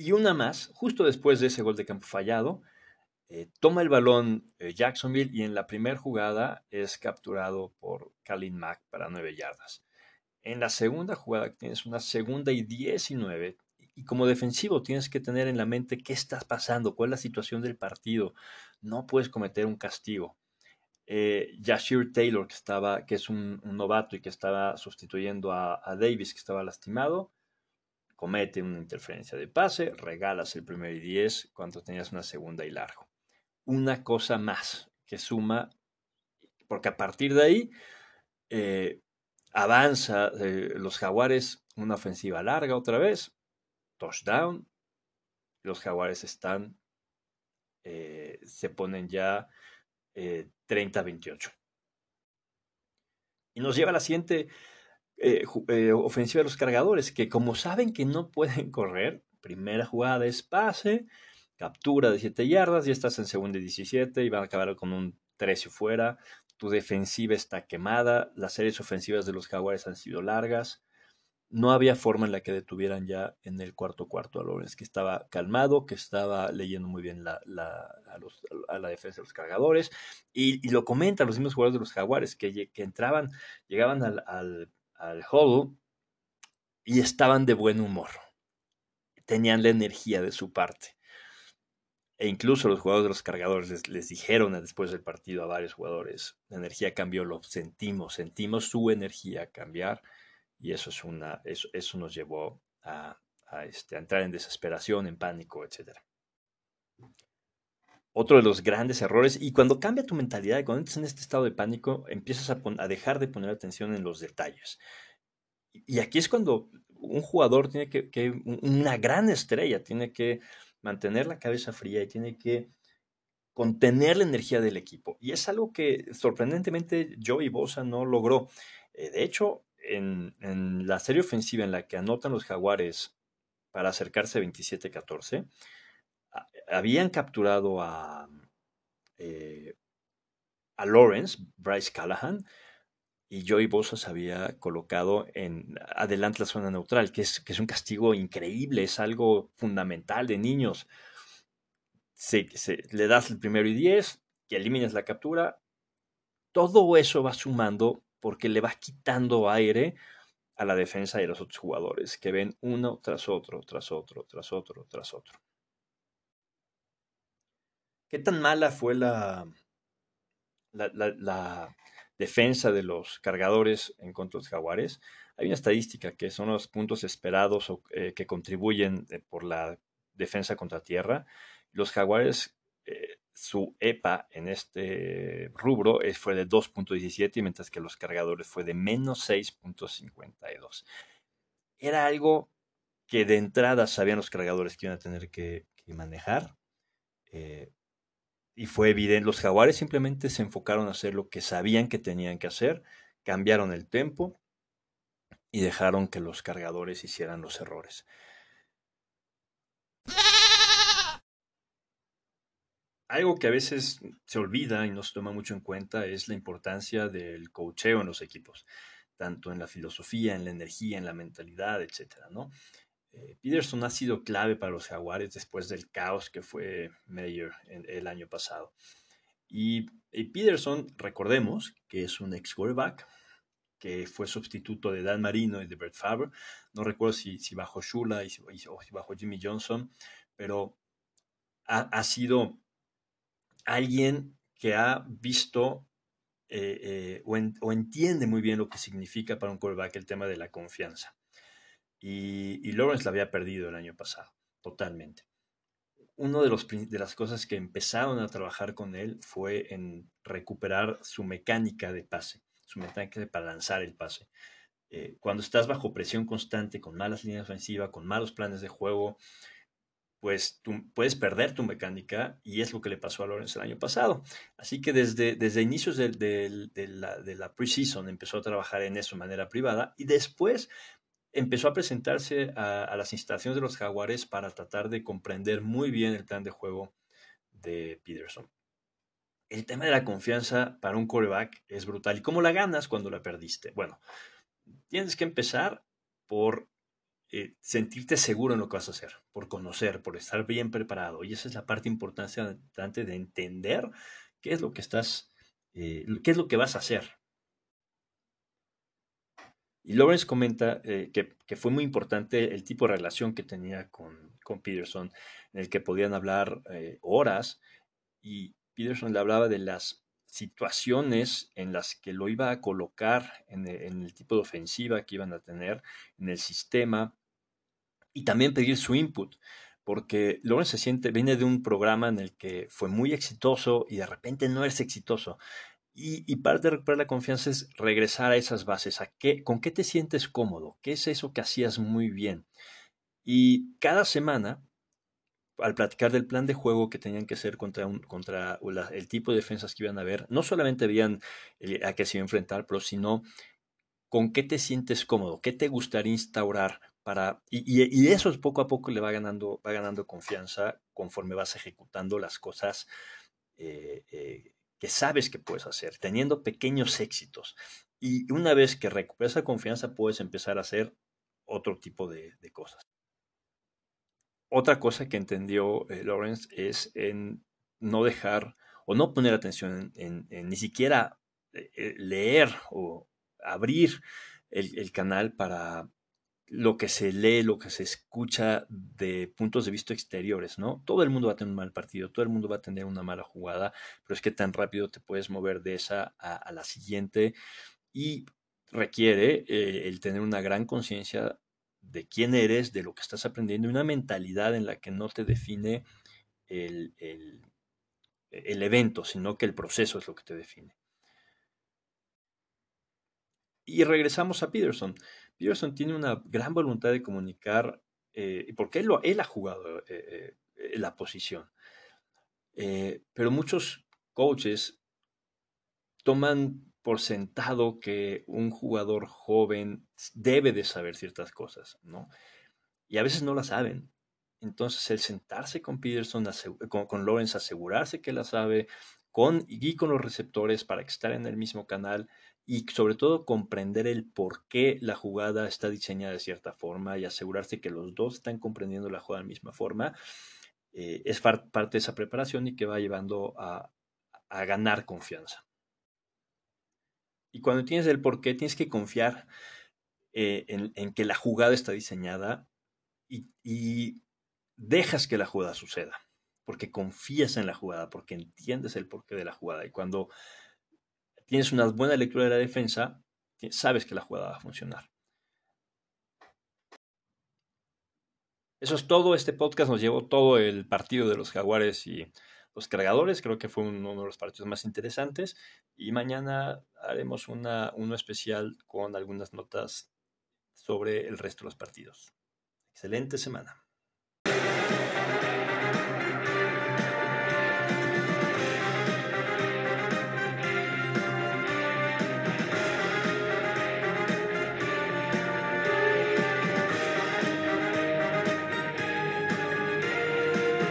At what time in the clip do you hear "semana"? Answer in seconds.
344.04-344.62, 493.18-493.67